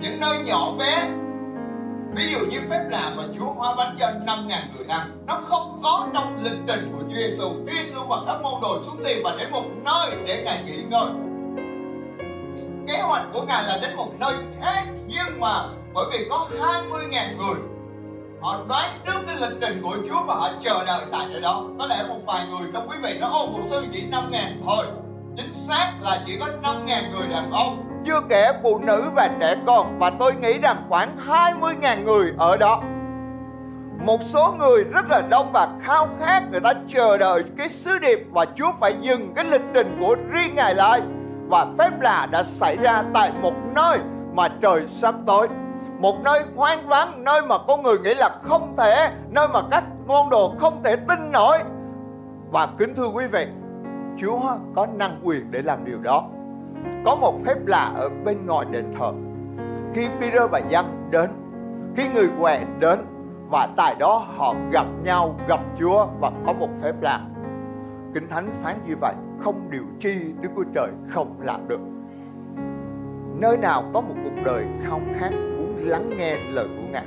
những 0.00 0.20
nơi 0.20 0.38
nhỏ 0.44 0.72
bé. 0.78 1.08
Ví 2.16 2.32
dụ 2.32 2.38
như 2.38 2.60
phép 2.70 2.84
lạ 2.90 3.12
mà 3.16 3.22
Chúa 3.38 3.52
hóa 3.52 3.74
bánh 3.74 3.96
cho 4.00 4.10
5 4.26 4.48
ngàn 4.48 4.62
người 4.76 4.86
ăn, 4.88 5.24
nó 5.26 5.40
không 5.44 5.80
có 5.82 6.06
trong 6.14 6.44
lịch 6.44 6.58
trình 6.66 6.92
của 6.92 7.02
Chúa 7.02 7.16
Giêsu. 7.16 7.48
Chúa 7.48 7.72
Giêsu 7.72 8.00
và 8.08 8.16
các 8.26 8.42
môn 8.42 8.60
đồ 8.62 8.82
xuống 8.82 8.96
tiền 9.04 9.20
và 9.24 9.36
đến 9.38 9.50
một 9.50 9.64
nơi 9.84 10.10
để 10.26 10.42
Ngài 10.44 10.62
nghỉ 10.64 10.82
ngơi. 10.82 11.06
Kế 12.88 13.02
hoạch 13.02 13.24
của 13.32 13.42
Ngài 13.42 13.64
là 13.64 13.78
đến 13.82 13.96
một 13.96 14.10
nơi 14.18 14.34
khác, 14.60 14.84
nhưng 15.06 15.40
mà 15.40 15.64
bởi 15.94 16.04
vì 16.12 16.26
có 16.30 16.48
20 16.60 17.06
ngàn 17.10 17.38
người 17.38 17.56
họ 18.44 18.58
đoán 18.68 18.90
trước 19.06 19.20
cái 19.26 19.36
lịch 19.36 19.58
trình 19.60 19.82
của 19.82 19.96
Chúa 20.08 20.24
và 20.26 20.34
họ 20.34 20.50
chờ 20.64 20.84
đợi 20.84 21.04
tại 21.12 21.26
nơi 21.30 21.40
đó 21.40 21.64
có 21.78 21.86
lẽ 21.86 22.04
một 22.08 22.18
vài 22.26 22.46
người 22.46 22.68
trong 22.72 22.88
quý 22.88 22.96
vị 23.02 23.16
nó 23.20 23.28
ô 23.28 23.46
một 23.46 23.60
sư 23.70 23.86
chỉ 23.92 24.02
năm 24.02 24.30
ngàn 24.30 24.60
thôi 24.64 24.86
chính 25.36 25.54
xác 25.54 25.92
là 26.00 26.22
chỉ 26.26 26.36
có 26.40 26.48
năm 26.62 26.84
ngàn 26.84 27.12
người 27.12 27.28
đàn 27.28 27.50
ông 27.50 27.83
chưa 28.06 28.20
kể 28.28 28.52
phụ 28.62 28.78
nữ 28.78 29.10
và 29.14 29.30
trẻ 29.40 29.56
con, 29.66 29.98
và 29.98 30.10
tôi 30.18 30.34
nghĩ 30.34 30.58
rằng 30.58 30.76
khoảng 30.88 31.16
20 31.16 31.74
ngàn 31.80 32.04
người 32.04 32.32
ở 32.38 32.56
đó. 32.56 32.82
Một 34.06 34.22
số 34.22 34.54
người 34.58 34.84
rất 34.84 35.10
là 35.10 35.22
đông 35.28 35.52
và 35.52 35.68
khao 35.82 36.08
khát, 36.20 36.42
người 36.50 36.60
ta 36.60 36.72
chờ 36.88 37.16
đợi 37.18 37.44
cái 37.58 37.68
sứ 37.68 37.98
điệp 37.98 38.26
và 38.32 38.46
Chúa 38.54 38.72
phải 38.80 38.94
dừng 39.00 39.32
cái 39.34 39.44
lịch 39.44 39.64
trình 39.74 39.96
của 40.00 40.16
riêng 40.30 40.54
Ngài 40.54 40.74
lại. 40.74 41.02
Và 41.50 41.66
phép 41.78 41.90
lạ 42.00 42.28
đã 42.30 42.42
xảy 42.42 42.76
ra 42.76 43.02
tại 43.14 43.32
một 43.42 43.54
nơi 43.74 43.98
mà 44.34 44.48
trời 44.48 44.86
sắp 44.88 45.14
tối. 45.26 45.48
Một 45.98 46.16
nơi 46.24 46.42
hoang 46.56 46.86
vắng, 46.86 47.24
nơi 47.24 47.42
mà 47.42 47.58
con 47.68 47.82
người 47.82 47.98
nghĩ 47.98 48.14
là 48.14 48.30
không 48.42 48.74
thể, 48.76 49.10
nơi 49.30 49.48
mà 49.48 49.60
các 49.70 49.84
môn 50.06 50.30
đồ 50.30 50.54
không 50.58 50.82
thể 50.84 50.96
tin 50.96 51.32
nổi. 51.32 51.58
Và 52.50 52.68
kính 52.78 52.94
thưa 52.94 53.08
quý 53.14 53.26
vị, 53.26 53.46
Chúa 54.18 54.40
có 54.76 54.86
năng 54.98 55.20
quyền 55.22 55.50
để 55.50 55.62
làm 55.62 55.84
điều 55.84 55.98
đó 55.98 56.24
có 57.04 57.14
một 57.14 57.34
phép 57.46 57.56
lạ 57.66 57.92
ở 57.96 58.08
bên 58.24 58.46
ngoài 58.46 58.66
đền 58.70 58.84
thờ 58.98 59.12
khi 59.94 60.08
Peter 60.20 60.50
và 60.50 60.58
Giăng 60.58 61.08
đến 61.10 61.30
khi 61.96 62.08
người 62.14 62.28
què 62.40 62.64
đến 62.80 62.98
và 63.50 63.68
tại 63.76 63.94
đó 63.98 64.26
họ 64.36 64.54
gặp 64.72 64.86
nhau 65.04 65.36
gặp 65.48 65.60
Chúa 65.78 66.06
và 66.20 66.30
có 66.46 66.52
một 66.52 66.68
phép 66.82 66.92
lạ 67.00 67.20
Kinh 68.14 68.28
Thánh 68.28 68.48
phán 68.62 68.74
như 68.86 68.94
vậy 69.00 69.14
không 69.38 69.70
điều 69.70 69.84
chi 70.00 70.14
Đức 70.40 70.48
Chúa 70.56 70.64
Trời 70.74 70.90
không 71.08 71.36
làm 71.40 71.68
được 71.68 71.80
nơi 73.40 73.56
nào 73.56 73.84
có 73.94 74.00
một 74.00 74.14
cuộc 74.24 74.42
đời 74.44 74.64
khao 74.84 75.00
khát 75.18 75.30
muốn 75.32 75.76
lắng 75.78 76.10
nghe 76.18 76.36
lời 76.50 76.68
của 76.76 76.82
Ngài. 76.92 77.04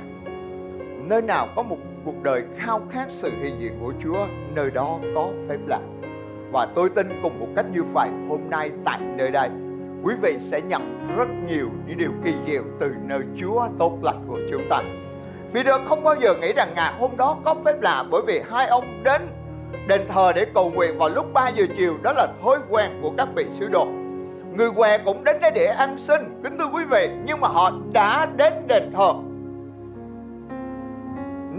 Nơi 1.08 1.22
nào 1.22 1.48
có 1.56 1.62
một 1.62 1.76
cuộc 2.04 2.22
đời 2.22 2.44
khao 2.56 2.80
khát 2.90 3.06
sự 3.10 3.30
hiện 3.42 3.60
diện 3.60 3.72
của 3.80 3.92
Chúa, 4.02 4.26
nơi 4.54 4.70
đó 4.70 4.98
có 5.14 5.28
phép 5.48 5.58
lạ. 5.66 5.80
Và 6.52 6.66
tôi 6.74 6.90
tin 6.90 7.08
cùng 7.22 7.40
một 7.40 7.46
cách 7.56 7.66
như 7.72 7.82
vậy 7.82 8.08
hôm 8.28 8.40
nay 8.50 8.70
tại 8.84 9.00
nơi 9.16 9.30
đây, 9.30 9.50
quý 10.02 10.14
vị 10.22 10.36
sẽ 10.40 10.60
nhận 10.60 11.08
rất 11.16 11.28
nhiều 11.48 11.68
những 11.86 11.98
điều 11.98 12.10
kỳ 12.24 12.34
diệu 12.46 12.62
từ 12.80 12.90
nơi 13.04 13.20
Chúa 13.40 13.66
tốt 13.78 13.98
lành 14.02 14.24
của 14.28 14.38
chúng 14.50 14.62
ta. 14.70 14.82
Vì 15.52 15.62
Peter 15.62 15.80
không 15.88 16.04
bao 16.04 16.14
giờ 16.20 16.34
nghĩ 16.34 16.52
rằng 16.52 16.72
ngày 16.74 16.92
hôm 16.98 17.16
đó 17.16 17.36
có 17.44 17.54
phép 17.64 17.82
lạ 17.82 18.04
bởi 18.10 18.22
vì 18.26 18.40
hai 18.50 18.66
ông 18.66 19.02
đến 19.04 19.22
đền 19.88 20.00
thờ 20.08 20.32
để 20.34 20.46
cầu 20.54 20.70
nguyện 20.70 20.98
vào 20.98 21.08
lúc 21.08 21.32
3 21.32 21.48
giờ 21.48 21.64
chiều 21.76 21.94
đó 22.02 22.12
là 22.16 22.26
thói 22.42 22.58
quen 22.68 23.00
của 23.02 23.12
các 23.16 23.28
vị 23.36 23.46
sứ 23.58 23.68
đồ 23.68 23.86
người 24.56 24.70
què 24.76 24.98
cũng 24.98 25.24
đến 25.24 25.36
đây 25.40 25.50
để 25.54 25.66
ăn 25.66 25.98
xin 25.98 26.40
kính 26.44 26.58
thưa 26.58 26.68
quý 26.72 26.84
vị 26.84 27.10
nhưng 27.24 27.40
mà 27.40 27.48
họ 27.48 27.72
đã 27.92 28.26
đến 28.36 28.52
đền 28.68 28.92
thờ 28.96 29.12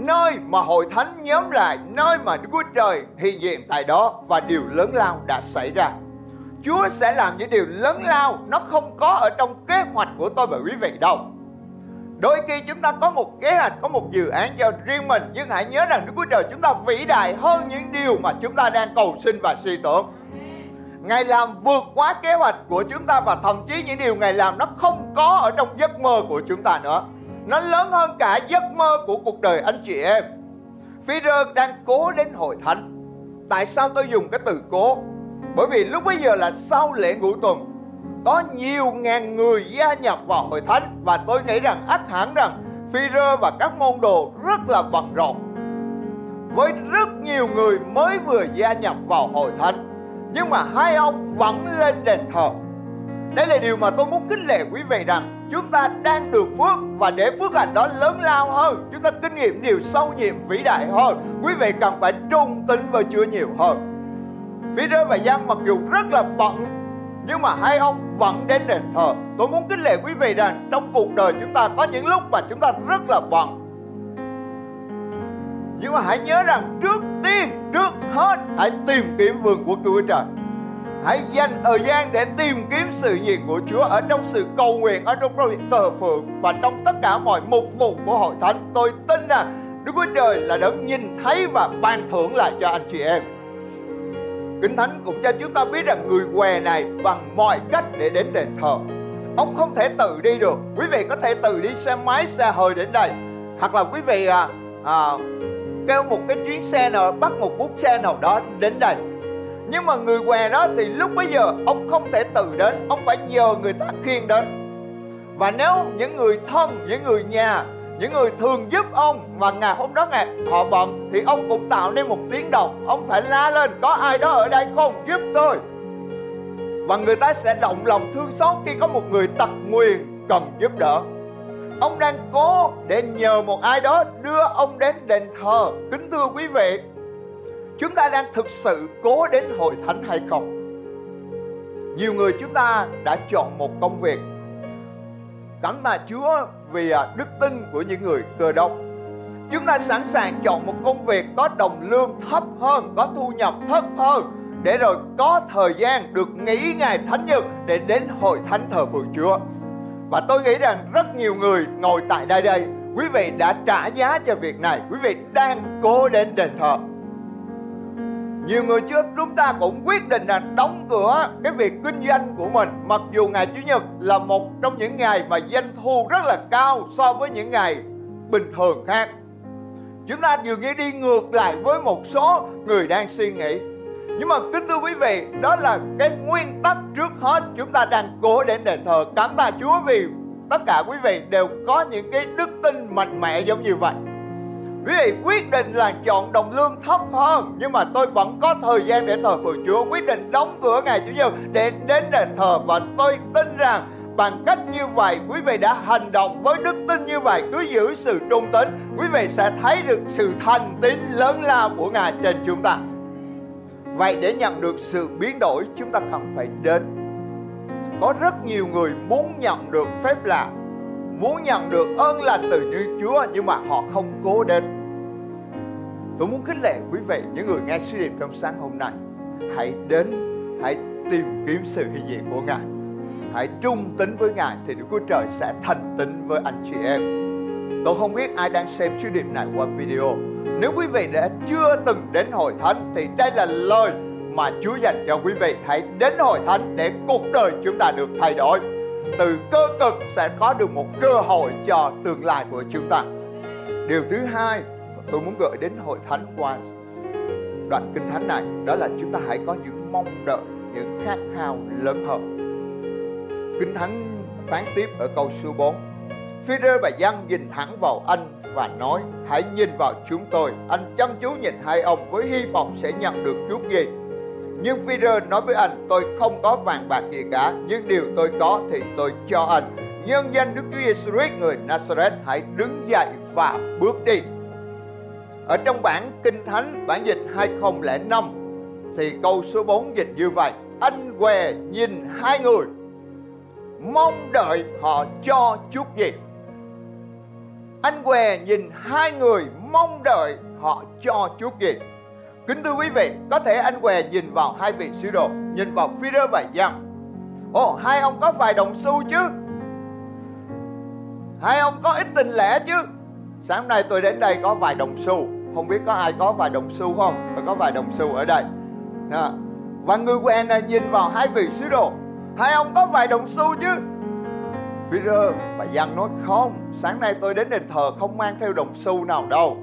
nơi 0.06 0.38
mà 0.46 0.60
hội 0.60 0.86
thánh 0.90 1.14
nhóm 1.22 1.50
lại, 1.50 1.78
nơi 1.88 2.18
mà 2.24 2.36
Đức 2.36 2.48
Chúa 2.52 2.62
Trời 2.74 3.02
hiện 3.18 3.42
diện 3.42 3.60
tại 3.68 3.84
đó 3.84 4.22
và 4.28 4.40
điều 4.40 4.62
lớn 4.72 4.90
lao 4.94 5.20
đã 5.26 5.40
xảy 5.44 5.70
ra. 5.74 5.92
Chúa 6.62 6.88
sẽ 6.88 7.12
làm 7.12 7.38
những 7.38 7.50
điều 7.50 7.66
lớn 7.68 8.02
lao 8.04 8.38
nó 8.48 8.58
không 8.58 8.96
có 8.96 9.08
ở 9.08 9.30
trong 9.38 9.54
kế 9.66 9.84
hoạch 9.92 10.08
của 10.18 10.28
tôi 10.28 10.46
và 10.46 10.58
quý 10.64 10.72
vị 10.80 10.98
đâu. 11.00 11.18
Đôi 12.18 12.40
khi 12.48 12.60
chúng 12.60 12.80
ta 12.80 12.92
có 12.92 13.10
một 13.10 13.40
kế 13.40 13.56
hoạch, 13.56 13.72
có 13.82 13.88
một 13.88 14.10
dự 14.10 14.28
án 14.28 14.50
cho 14.58 14.72
riêng 14.84 15.08
mình 15.08 15.22
Nhưng 15.34 15.48
hãy 15.48 15.64
nhớ 15.64 15.84
rằng 15.84 16.06
Đức 16.06 16.12
Chúa 16.16 16.24
Trời 16.30 16.44
chúng 16.50 16.60
ta 16.60 16.74
vĩ 16.86 17.04
đại 17.04 17.34
hơn 17.34 17.68
những 17.68 17.92
điều 17.92 18.16
mà 18.22 18.32
chúng 18.42 18.54
ta 18.54 18.70
đang 18.70 18.88
cầu 18.94 19.16
xin 19.24 19.38
và 19.42 19.56
suy 19.64 19.76
tưởng. 19.82 20.12
Ngài 21.02 21.24
làm 21.24 21.62
vượt 21.62 21.82
quá 21.94 22.14
kế 22.22 22.34
hoạch 22.34 22.56
của 22.68 22.82
chúng 22.82 23.06
ta 23.06 23.20
Và 23.20 23.36
thậm 23.42 23.64
chí 23.68 23.82
những 23.82 23.98
điều 23.98 24.14
Ngài 24.14 24.32
làm 24.32 24.58
nó 24.58 24.66
không 24.78 25.12
có 25.16 25.38
ở 25.42 25.50
trong 25.50 25.68
giấc 25.78 26.00
mơ 26.00 26.22
của 26.28 26.40
chúng 26.48 26.62
ta 26.62 26.80
nữa. 26.82 27.04
Nó 27.46 27.60
lớn 27.60 27.90
hơn 27.90 28.16
cả 28.18 28.38
giấc 28.48 28.62
mơ 28.74 28.98
của 29.06 29.16
cuộc 29.16 29.40
đời 29.40 29.60
anh 29.60 29.82
chị 29.84 30.02
em. 30.02 30.24
Phi-rơ 31.06 31.44
đang 31.54 31.74
cố 31.86 32.10
đến 32.10 32.34
hội 32.34 32.56
thánh. 32.64 32.96
Tại 33.50 33.66
sao 33.66 33.88
tôi 33.88 34.08
dùng 34.10 34.28
cái 34.28 34.40
từ 34.46 34.62
cố? 34.70 34.98
Bởi 35.56 35.66
vì 35.70 35.84
lúc 35.84 36.04
bây 36.04 36.16
giờ 36.16 36.34
là 36.34 36.50
sau 36.50 36.92
lễ 36.92 37.14
ngũ 37.14 37.36
tuần, 37.36 37.66
có 38.24 38.42
nhiều 38.54 38.90
ngàn 38.90 39.36
người 39.36 39.64
gia 39.70 39.94
nhập 39.94 40.18
vào 40.26 40.48
hội 40.48 40.60
thánh 40.60 41.00
và 41.04 41.16
tôi 41.16 41.40
nghĩ 41.46 41.60
rằng 41.60 41.86
ắt 41.88 42.00
hẳn 42.10 42.34
rằng 42.34 42.62
Phi-rơ 42.92 43.36
và 43.36 43.52
các 43.58 43.78
môn 43.78 44.00
đồ 44.00 44.32
rất 44.46 44.60
là 44.68 44.82
bận 44.82 45.12
rộn. 45.14 45.36
Với 46.54 46.72
rất 46.90 47.08
nhiều 47.22 47.48
người 47.54 47.78
mới 47.78 48.18
vừa 48.18 48.44
gia 48.54 48.72
nhập 48.72 48.96
vào 49.08 49.28
hội 49.28 49.50
thánh, 49.58 49.74
nhưng 50.34 50.50
mà 50.50 50.64
hai 50.74 50.94
ông 50.94 51.34
vẫn 51.38 51.66
lên 51.78 51.94
đền 52.04 52.20
thờ. 52.34 52.50
Đây 53.34 53.46
là 53.46 53.58
điều 53.58 53.76
mà 53.76 53.90
tôi 53.90 54.06
muốn 54.06 54.28
kính 54.28 54.46
lệ 54.46 54.64
quý 54.72 54.80
vị 54.90 55.04
rằng 55.06 55.48
chúng 55.50 55.70
ta 55.70 55.88
đang 56.02 56.30
được 56.30 56.46
phước 56.58 56.78
và 56.98 57.10
để 57.10 57.30
phước 57.40 57.54
hạnh 57.54 57.74
đó 57.74 57.88
lớn 58.00 58.20
lao 58.20 58.52
hơn. 58.52 58.88
Chúng 58.92 59.02
ta 59.02 59.10
kinh 59.10 59.34
nghiệm 59.34 59.62
điều 59.62 59.80
sâu 59.82 60.12
nhiệm 60.16 60.34
vĩ 60.48 60.62
đại 60.62 60.86
hơn. 60.92 61.40
Quý 61.42 61.54
vị 61.60 61.72
cần 61.80 61.94
phải 62.00 62.12
trung 62.30 62.64
tín 62.68 62.86
và 62.92 63.02
chưa 63.02 63.22
nhiều 63.22 63.48
hơn. 63.58 63.89
Phi 64.76 64.88
rơ 64.90 65.04
và 65.04 65.18
Giang 65.18 65.46
mặc 65.46 65.58
dù 65.66 65.78
rất 65.90 66.06
là 66.12 66.22
bận 66.22 66.66
nhưng 67.26 67.42
mà 67.42 67.54
hai 67.54 67.78
ông 67.78 68.16
vẫn 68.18 68.46
đến 68.46 68.62
đền 68.66 68.82
thờ 68.94 69.14
tôi 69.38 69.48
muốn 69.48 69.68
kính 69.68 69.80
lệ 69.80 69.96
quý 70.04 70.14
vị 70.14 70.34
rằng 70.34 70.68
trong 70.70 70.90
cuộc 70.92 71.14
đời 71.14 71.32
chúng 71.40 71.52
ta 71.54 71.68
có 71.76 71.84
những 71.84 72.06
lúc 72.06 72.22
mà 72.30 72.40
chúng 72.50 72.60
ta 72.60 72.72
rất 72.88 73.00
là 73.08 73.20
bận 73.30 73.56
nhưng 75.80 75.92
mà 75.92 76.00
hãy 76.00 76.18
nhớ 76.18 76.42
rằng 76.42 76.78
trước 76.82 77.02
tiên 77.24 77.70
trước 77.72 77.90
hết 78.14 78.36
hãy 78.58 78.70
tìm 78.86 79.14
kiếm 79.18 79.42
vườn 79.42 79.64
của 79.64 79.76
Chúa 79.84 80.02
Trời 80.08 80.24
Hãy 81.04 81.20
dành 81.32 81.50
thời 81.64 81.78
gian 81.78 82.08
để 82.12 82.24
tìm 82.24 82.56
kiếm 82.70 82.86
sự 82.90 83.14
nhiệt 83.14 83.38
của 83.46 83.60
Chúa 83.66 83.82
ở 83.82 84.00
trong 84.00 84.20
sự 84.24 84.46
cầu 84.56 84.78
nguyện, 84.78 85.04
ở 85.04 85.14
trong 85.14 85.36
việc 85.36 85.58
thờ 85.70 85.90
phượng 86.00 86.40
và 86.42 86.52
trong 86.62 86.82
tất 86.84 86.92
cả 87.02 87.18
mọi 87.18 87.40
mục 87.48 87.64
vụ 87.78 87.96
của 88.06 88.18
hội 88.18 88.34
thánh. 88.40 88.70
Tôi 88.74 88.92
tin 89.08 89.28
rằng 89.28 89.80
Đức 89.84 89.92
Chúa 89.94 90.06
Trời 90.14 90.40
là 90.40 90.56
đấng 90.56 90.86
nhìn 90.86 91.18
thấy 91.24 91.46
và 91.46 91.68
ban 91.80 92.10
thưởng 92.10 92.34
lại 92.34 92.52
cho 92.60 92.68
anh 92.68 92.82
chị 92.90 93.00
em. 93.00 93.22
Kinh 94.62 94.76
Thánh 94.76 95.02
cũng 95.04 95.22
cho 95.22 95.32
chúng 95.40 95.52
ta 95.54 95.64
biết 95.64 95.86
rằng 95.86 96.08
người 96.08 96.24
què 96.36 96.60
này 96.60 96.84
bằng 97.02 97.36
mọi 97.36 97.60
cách 97.72 97.84
để 97.98 98.10
đến 98.10 98.26
đền 98.32 98.46
thờ. 98.60 98.78
Ông 99.36 99.54
không 99.56 99.74
thể 99.74 99.88
tự 99.98 100.20
đi 100.22 100.38
được. 100.38 100.58
Quý 100.76 100.86
vị 100.92 101.04
có 101.08 101.16
thể 101.16 101.34
tự 101.34 101.60
đi 101.60 101.68
xe 101.76 101.96
máy, 101.96 102.26
xe 102.26 102.52
hơi 102.54 102.74
đến 102.74 102.88
đây. 102.92 103.10
Hoặc 103.60 103.74
là 103.74 103.84
quý 103.84 104.00
vị 104.06 104.26
à, 104.26 104.48
à, 104.84 105.12
kêu 105.88 106.02
một 106.02 106.18
cái 106.28 106.36
chuyến 106.46 106.62
xe 106.62 106.90
nào, 106.90 107.12
bắt 107.12 107.32
một 107.40 107.58
bút 107.58 107.70
xe 107.78 107.98
nào 108.02 108.18
đó 108.20 108.40
đến 108.58 108.74
đây. 108.78 108.94
Nhưng 109.68 109.86
mà 109.86 109.96
người 109.96 110.18
què 110.26 110.48
đó 110.48 110.66
thì 110.76 110.84
lúc 110.84 111.10
bấy 111.14 111.26
giờ 111.26 111.52
ông 111.66 111.88
không 111.90 112.10
thể 112.12 112.24
tự 112.34 112.46
đến, 112.58 112.86
ông 112.88 113.00
phải 113.06 113.16
nhờ 113.28 113.54
người 113.62 113.72
ta 113.72 113.86
khiêng 114.04 114.28
đến. 114.28 114.44
Và 115.36 115.50
nếu 115.50 115.74
những 115.96 116.16
người 116.16 116.40
thân, 116.46 116.86
những 116.88 117.02
người 117.04 117.24
nhà 117.24 117.64
những 118.00 118.12
người 118.12 118.30
thường 118.38 118.72
giúp 118.72 118.86
ông 118.92 119.36
mà 119.38 119.50
ngày 119.50 119.74
hôm 119.74 119.94
đó 119.94 120.06
ngày 120.10 120.28
họ 120.50 120.64
bận 120.70 121.10
thì 121.12 121.22
ông 121.26 121.48
cũng 121.48 121.68
tạo 121.68 121.92
nên 121.92 122.08
một 122.08 122.18
tiếng 122.30 122.50
động. 122.50 122.84
Ông 122.86 123.08
phải 123.08 123.22
la 123.22 123.50
lên, 123.50 123.70
có 123.80 123.88
ai 123.88 124.18
đó 124.18 124.30
ở 124.30 124.48
đây 124.48 124.66
không? 124.74 125.04
Giúp 125.08 125.20
tôi. 125.34 125.58
Và 126.88 126.96
người 126.96 127.16
ta 127.16 127.34
sẽ 127.34 127.54
động 127.60 127.86
lòng 127.86 128.12
thương 128.14 128.30
xót 128.30 128.56
khi 128.66 128.72
có 128.80 128.86
một 128.86 129.02
người 129.10 129.26
tật 129.26 129.50
nguyền 129.68 130.26
cần 130.28 130.42
giúp 130.58 130.78
đỡ. 130.78 131.02
Ông 131.80 131.98
đang 131.98 132.14
cố 132.32 132.72
để 132.88 133.02
nhờ 133.02 133.42
một 133.42 133.62
ai 133.62 133.80
đó 133.80 134.04
đưa 134.22 134.42
ông 134.54 134.78
đến 134.78 134.96
đền 135.06 135.22
thờ. 135.42 135.70
Kính 135.90 136.10
thưa 136.10 136.26
quý 136.34 136.46
vị, 136.46 136.80
chúng 137.78 137.94
ta 137.94 138.08
đang 138.08 138.24
thực 138.34 138.50
sự 138.50 138.88
cố 139.02 139.26
đến 139.26 139.44
hội 139.58 139.74
thánh 139.86 140.02
hay 140.02 140.20
không? 140.30 140.56
Nhiều 141.96 142.14
người 142.14 142.32
chúng 142.40 142.52
ta 142.54 142.86
đã 143.04 143.16
chọn 143.30 143.58
một 143.58 143.70
công 143.80 144.00
việc. 144.00 144.18
Cảm 145.62 145.76
tạ 145.82 145.98
Chúa 146.08 146.46
vì 146.72 146.90
à, 146.90 147.08
đức 147.16 147.28
tin 147.40 147.64
của 147.72 147.82
những 147.82 148.02
người 148.02 148.22
cơ 148.38 148.52
đốc. 148.52 148.72
Chúng 149.52 149.66
ta 149.66 149.78
sẵn 149.78 150.08
sàng 150.08 150.34
chọn 150.44 150.66
một 150.66 150.74
công 150.84 151.06
việc 151.06 151.26
có 151.36 151.48
đồng 151.58 151.90
lương 151.90 152.20
thấp 152.30 152.44
hơn, 152.60 152.92
có 152.96 153.08
thu 153.16 153.32
nhập 153.36 153.54
thấp 153.68 153.84
hơn 153.96 154.22
để 154.62 154.78
rồi 154.78 154.96
có 155.18 155.40
thời 155.52 155.74
gian 155.78 156.14
được 156.14 156.28
nghỉ 156.36 156.74
ngày 156.78 156.98
thánh 157.10 157.26
nhật 157.26 157.44
để 157.66 157.78
đến 157.78 158.08
hội 158.20 158.38
thánh 158.50 158.66
thờ 158.70 158.86
phượng 158.86 159.12
Chúa. 159.16 159.38
Và 160.10 160.20
tôi 160.28 160.42
nghĩ 160.42 160.54
rằng 160.60 160.78
rất 160.94 161.16
nhiều 161.16 161.34
người 161.34 161.66
ngồi 161.78 162.02
tại 162.08 162.26
đây 162.26 162.42
đây, 162.42 162.64
quý 162.96 163.08
vị 163.12 163.32
đã 163.38 163.54
trả 163.66 163.86
giá 163.86 164.18
cho 164.18 164.34
việc 164.34 164.60
này, 164.60 164.80
quý 164.90 164.98
vị 165.02 165.16
đang 165.32 165.80
cố 165.82 166.08
đến 166.08 166.34
đền 166.34 166.50
thờ 166.58 166.78
nhiều 168.50 168.64
người 168.64 168.80
chưa 168.80 169.02
chúng 169.16 169.34
ta 169.36 169.54
cũng 169.60 169.82
quyết 169.84 170.08
định 170.08 170.26
là 170.26 170.38
đóng 170.38 170.86
cửa 170.90 171.30
cái 171.44 171.52
việc 171.52 171.72
kinh 171.84 172.06
doanh 172.08 172.34
của 172.38 172.48
mình. 172.48 172.68
Mặc 172.86 173.00
dù 173.12 173.28
ngày 173.28 173.46
chủ 173.46 173.60
nhật 173.66 173.82
là 174.00 174.18
một 174.18 174.50
trong 174.62 174.78
những 174.78 174.96
ngày 174.96 175.24
mà 175.28 175.38
doanh 175.52 175.68
thu 175.82 176.06
rất 176.10 176.24
là 176.24 176.38
cao 176.50 176.88
so 176.96 177.12
với 177.12 177.30
những 177.30 177.50
ngày 177.50 177.76
bình 178.30 178.52
thường 178.56 178.84
khác. 178.86 179.08
Chúng 180.06 180.20
ta 180.20 180.38
dường 180.44 180.60
như 180.60 180.74
đi 180.74 180.92
ngược 180.92 181.34
lại 181.34 181.56
với 181.56 181.80
một 181.80 182.02
số 182.06 182.48
người 182.66 182.86
đang 182.86 183.08
suy 183.08 183.32
nghĩ. 183.32 183.58
Nhưng 184.18 184.28
mà 184.28 184.36
kính 184.52 184.68
thưa 184.68 184.78
quý 184.78 184.94
vị, 184.94 185.26
đó 185.40 185.56
là 185.56 185.78
cái 185.98 186.10
nguyên 186.10 186.62
tắc 186.62 186.76
trước 186.96 187.12
hết 187.20 187.42
chúng 187.56 187.72
ta 187.72 187.84
đang 187.84 188.18
cố 188.22 188.44
đến 188.44 188.64
đền 188.64 188.84
thờ. 188.84 189.04
Cảm 189.16 189.30
tạ 189.36 189.50
chúa 189.60 189.80
vì 189.86 190.06
tất 190.50 190.62
cả 190.66 190.82
quý 190.86 190.96
vị 191.02 191.20
đều 191.30 191.48
có 191.66 191.84
những 191.90 192.10
cái 192.12 192.26
đức 192.36 192.50
tin 192.62 192.86
mạnh 192.90 193.20
mẽ 193.20 193.40
giống 193.40 193.62
như 193.62 193.76
vậy. 193.76 193.94
Quý 194.86 194.92
vị, 194.98 195.12
quyết 195.24 195.50
định 195.50 195.72
là 195.72 195.92
chọn 196.04 196.32
đồng 196.32 196.52
lương 196.52 196.76
thấp 196.82 197.00
hơn, 197.12 197.56
Nhưng 197.58 197.72
mà 197.72 197.84
tôi 197.84 198.06
vẫn 198.06 198.38
có 198.42 198.54
thời 198.62 198.86
gian 198.86 199.06
để 199.06 199.16
thờ 199.22 199.38
phượng 199.44 199.66
Chúa. 199.66 199.84
Quyết 199.84 200.06
định 200.06 200.30
đóng 200.30 200.58
cửa 200.62 200.82
ngày 200.84 201.00
Chủ 201.06 201.12
nhật 201.16 201.32
để 201.52 201.72
đến 201.86 202.04
đền 202.12 202.28
thờ 202.36 202.58
Và 202.66 202.80
tôi 202.98 203.18
tin 203.34 203.56
rằng 203.58 203.88
bằng 204.16 204.42
cách 204.46 204.58
như 204.72 204.86
vậy, 204.86 205.18
quý 205.28 205.40
vị 205.40 205.56
đã 205.56 205.74
hành 205.74 206.12
động 206.12 206.42
với 206.42 206.56
đức 206.64 206.76
tin 206.88 207.06
như 207.06 207.20
vậy, 207.20 207.42
cứ 207.52 207.60
giữ 207.60 207.94
sự 207.94 208.20
trung 208.30 208.46
tín, 208.52 208.68
quý 208.98 209.06
vị 209.12 209.28
sẽ 209.28 209.52
thấy 209.62 209.78
được 209.86 210.00
sự 210.08 210.32
thành 210.44 210.74
tín 210.80 210.98
lớn 211.12 211.42
lao 211.42 211.70
của 211.76 211.90
ngài 211.90 212.12
trên 212.22 212.36
chúng 212.46 212.62
ta. 212.62 212.78
Vậy 213.84 214.16
để 214.20 214.32
nhận 214.32 214.60
được 214.60 214.76
sự 214.78 215.08
biến 215.08 215.38
đổi, 215.38 215.64
chúng 215.76 215.90
ta 215.92 216.00
cần 216.12 216.32
phải 216.36 216.48
đến. 216.62 216.82
Có 218.00 218.14
rất 218.20 218.44
nhiều 218.44 218.66
người 218.66 218.90
muốn 219.08 219.34
nhận 219.38 219.70
được 219.70 219.88
phép 220.02 220.24
lạ 220.24 220.50
muốn 221.20 221.44
nhận 221.44 221.70
được 221.70 221.86
ơn 221.98 222.22
lành 222.22 222.40
từ 222.50 222.70
như 222.70 222.98
Chúa, 223.00 223.26
nhưng 223.32 223.46
mà 223.46 223.56
họ 223.68 223.84
không 223.94 224.12
cố 224.24 224.44
đến. 224.44 224.64
Tôi 226.18 226.28
muốn 226.28 226.44
khích 226.44 226.56
lệ 226.62 226.80
quý 226.92 226.98
vị, 227.08 227.22
những 227.34 227.46
người 227.46 227.60
nghe 227.66 227.78
suy 227.82 227.98
điệp 227.98 228.12
trong 228.20 228.34
sáng 228.34 228.60
hôm 228.60 228.78
nay, 228.78 228.92
hãy 229.56 229.74
đến, 229.88 230.06
hãy 230.62 230.76
tìm 231.10 231.44
kiếm 231.46 231.60
sự 231.64 231.84
hiện 231.94 232.08
diện 232.08 232.24
của 232.30 232.40
Ngài 232.40 232.60
hãy 233.34 233.48
trung 233.60 233.94
tín 233.98 234.16
với 234.16 234.32
Ngài 234.32 234.56
thì 234.66 234.74
Đức 234.74 234.84
Chúa 234.90 234.98
Trời 234.98 235.26
sẽ 235.30 235.52
thành 235.62 235.94
tín 235.98 236.28
với 236.28 236.40
anh 236.44 236.64
chị 236.64 236.76
em. 236.84 237.00
Tôi 237.84 237.94
không 237.98 238.14
biết 238.14 238.36
ai 238.36 238.50
đang 238.50 238.70
xem 238.70 238.92
sứ 239.02 239.08
điệp 239.08 239.26
này 239.32 239.46
qua 239.56 239.66
video. 239.76 240.16
Nếu 240.60 240.72
quý 240.76 240.86
vị 240.86 241.08
đã 241.12 241.28
chưa 241.48 241.76
từng 241.86 242.06
đến 242.12 242.26
hội 242.32 242.52
thánh 242.60 242.92
thì 242.94 243.08
đây 243.16 243.30
là 243.34 243.46
lời 243.46 243.90
mà 244.34 244.50
Chúa 244.62 244.76
dành 244.76 245.04
cho 245.08 245.20
quý 245.24 245.32
vị. 245.40 245.54
Hãy 245.66 245.82
đến 245.98 246.12
hội 246.18 246.38
thánh 246.46 246.76
để 246.76 246.92
cuộc 247.08 247.22
đời 247.32 247.52
chúng 247.64 247.78
ta 247.78 247.92
được 247.96 248.08
thay 248.20 248.34
đổi 248.34 248.60
từ 249.18 249.38
cơ 249.50 249.68
cực 249.80 249.94
sẽ 250.08 250.28
có 250.40 250.54
được 250.54 250.70
một 250.70 250.86
cơ 251.00 251.12
hội 251.12 251.52
cho 251.66 251.92
tương 252.04 252.24
lai 252.24 252.44
của 252.50 252.64
chúng 252.70 252.88
ta. 252.90 253.04
Điều 253.88 254.02
thứ 254.10 254.16
hai 254.16 254.62
tôi 255.12 255.20
muốn 255.20 255.34
gửi 255.38 255.56
đến 255.60 255.72
hội 255.84 255.98
thánh 256.08 256.26
qua 256.38 256.56
đoạn 257.68 257.92
kinh 257.94 258.10
thánh 258.10 258.28
này, 258.28 258.42
đó 258.64 258.74
là 258.74 258.88
chúng 259.00 259.12
ta 259.12 259.20
hãy 259.28 259.38
có 259.46 259.54
những 259.64 259.92
mong 259.92 260.24
đợi, 260.26 260.40
những 260.74 261.00
khát 261.04 261.16
khao 261.36 261.58
lớn 261.82 262.06
hơn. 262.08 262.36
Kinh 263.60 263.74
thánh 263.74 264.22
phán 264.46 264.64
tiếp 264.74 264.88
ở 264.98 265.08
câu 265.16 265.30
số 265.42 265.52
4 265.52 265.74
Peter 266.46 266.72
và 266.82 266.90
Giăng 266.98 267.24
nhìn 267.28 267.48
thẳng 267.50 267.76
vào 267.80 268.02
anh 268.06 268.40
và 268.54 268.68
nói, 268.78 269.02
Hãy 269.28 269.42
nhìn 269.54 269.70
vào 269.78 269.94
chúng 270.08 270.26
tôi. 270.30 270.52
Anh 270.68 270.94
chăm 270.98 271.10
chú 271.20 271.30
nhìn 271.40 271.54
hai 271.64 271.80
ông 271.80 272.10
với 272.10 272.26
hy 272.26 272.44
vọng 272.52 272.74
sẽ 272.76 272.92
nhận 273.00 273.24
được 273.24 273.36
chút 273.50 273.60
gì 273.70 273.86
nhưng 274.62 274.86
Peter 274.86 275.22
nói 275.28 275.40
với 275.40 275.54
anh, 275.54 275.86
tôi 275.88 276.04
không 276.18 276.42
có 276.42 276.56
vàng 276.56 276.88
bạc 276.88 277.02
gì 277.10 277.24
cả, 277.32 277.54
nhưng 277.66 277.88
điều 277.88 278.04
tôi 278.16 278.30
có 278.40 278.60
thì 278.72 278.82
tôi 278.96 279.12
cho 279.28 279.40
anh. 279.40 279.76
Nhân 280.06 280.28
danh 280.32 280.54
Đức 280.54 280.62
Chúa 280.72 280.78
Giêsu 280.78 281.10
Christ 281.10 281.32
người 281.40 281.56
Nazareth 281.66 282.16
hãy 282.26 282.42
đứng 282.56 282.84
dậy 282.88 283.06
và 283.34 283.58
bước 283.80 284.04
đi. 284.04 284.20
Ở 285.46 285.56
trong 285.56 285.82
bản 285.82 286.10
Kinh 286.24 286.44
Thánh 286.44 286.86
bản 286.86 287.06
dịch 287.06 287.18
2005 287.36 288.24
thì 288.96 289.12
câu 289.22 289.42
số 289.42 289.62
4 289.62 289.96
dịch 289.96 290.08
như 290.16 290.30
vậy. 290.30 290.52
Anh 290.80 291.16
què 291.18 291.52
nhìn 291.52 292.08
hai 292.20 292.38
người 292.38 292.66
mong 293.80 294.30
đợi 294.32 294.64
họ 294.80 295.04
cho 295.22 295.56
chút 295.70 295.96
gì. 295.96 296.12
anh 297.82 298.02
què 298.02 298.38
nhìn 298.38 298.70
hai 298.72 299.12
người 299.12 299.44
mong 299.72 300.02
đợi 300.04 300.36
họ 300.60 300.84
cho 301.02 301.28
chút 301.38 301.60
gì 301.60 301.74
kính 302.46 302.62
thưa 302.64 302.74
quý 302.74 302.88
vị, 302.94 303.12
có 303.30 303.38
thể 303.38 303.56
anh 303.56 303.80
què 303.80 304.02
nhìn 304.10 304.32
vào 304.34 304.52
hai 304.60 304.72
vị 304.72 304.90
sứ 304.94 305.10
đồ, 305.10 305.28
nhìn 305.54 305.74
vào 305.74 305.90
phi 306.02 306.08
và 306.32 306.44
giăng. 306.52 306.86
Ồ, 307.52 307.74
hai 307.74 308.00
ông 308.00 308.20
có 308.20 308.32
vài 308.32 308.54
đồng 308.54 308.78
xu 308.78 309.02
chứ? 309.10 309.18
Hai 311.42 311.58
ông 311.58 311.74
có 311.82 311.92
ít 311.92 312.06
tình 312.14 312.28
lẻ 312.28 312.58
chứ? 312.66 312.74
Sáng 313.40 313.68
nay 313.68 313.84
tôi 313.88 314.00
đến 314.00 314.20
đây 314.20 314.36
có 314.42 314.54
vài 314.54 314.74
đồng 314.74 314.96
xu. 315.02 315.26
Không 315.54 315.68
biết 315.68 315.80
có 315.86 315.92
ai 315.92 316.12
có 316.18 316.32
vài 316.32 316.50
đồng 316.50 316.70
xu 316.70 316.96
không? 316.96 317.32
Tôi 317.34 317.44
có 317.46 317.54
vài 317.54 317.72
đồng 317.72 317.92
xu 317.98 318.14
ở 318.14 318.24
đây. 318.24 318.44
À. 319.10 319.30
và 319.84 319.96
người 319.96 320.16
quen 320.22 320.48
này 320.48 320.62
nhìn 320.62 320.90
vào 320.90 321.08
hai 321.08 321.28
vị 321.28 321.48
sứ 321.50 321.68
đồ. 321.68 321.92
Hai 322.38 322.52
ông 322.52 322.74
có 322.74 322.86
vài 322.86 323.06
đồng 323.06 323.28
xu 323.28 323.54
chứ? 323.60 323.68
Peter 324.90 325.34
và 325.58 325.66
Giăng 325.72 325.96
nói 325.96 326.08
không. 326.26 326.52
Sáng 326.74 327.00
nay 327.00 327.14
tôi 327.20 327.34
đến 327.34 327.50
đền 327.50 327.68
thờ 327.68 327.90
không 328.00 328.18
mang 328.18 328.34
theo 328.40 328.52
đồng 328.52 328.74
xu 328.74 329.04
nào 329.04 329.26
đâu. 329.26 329.56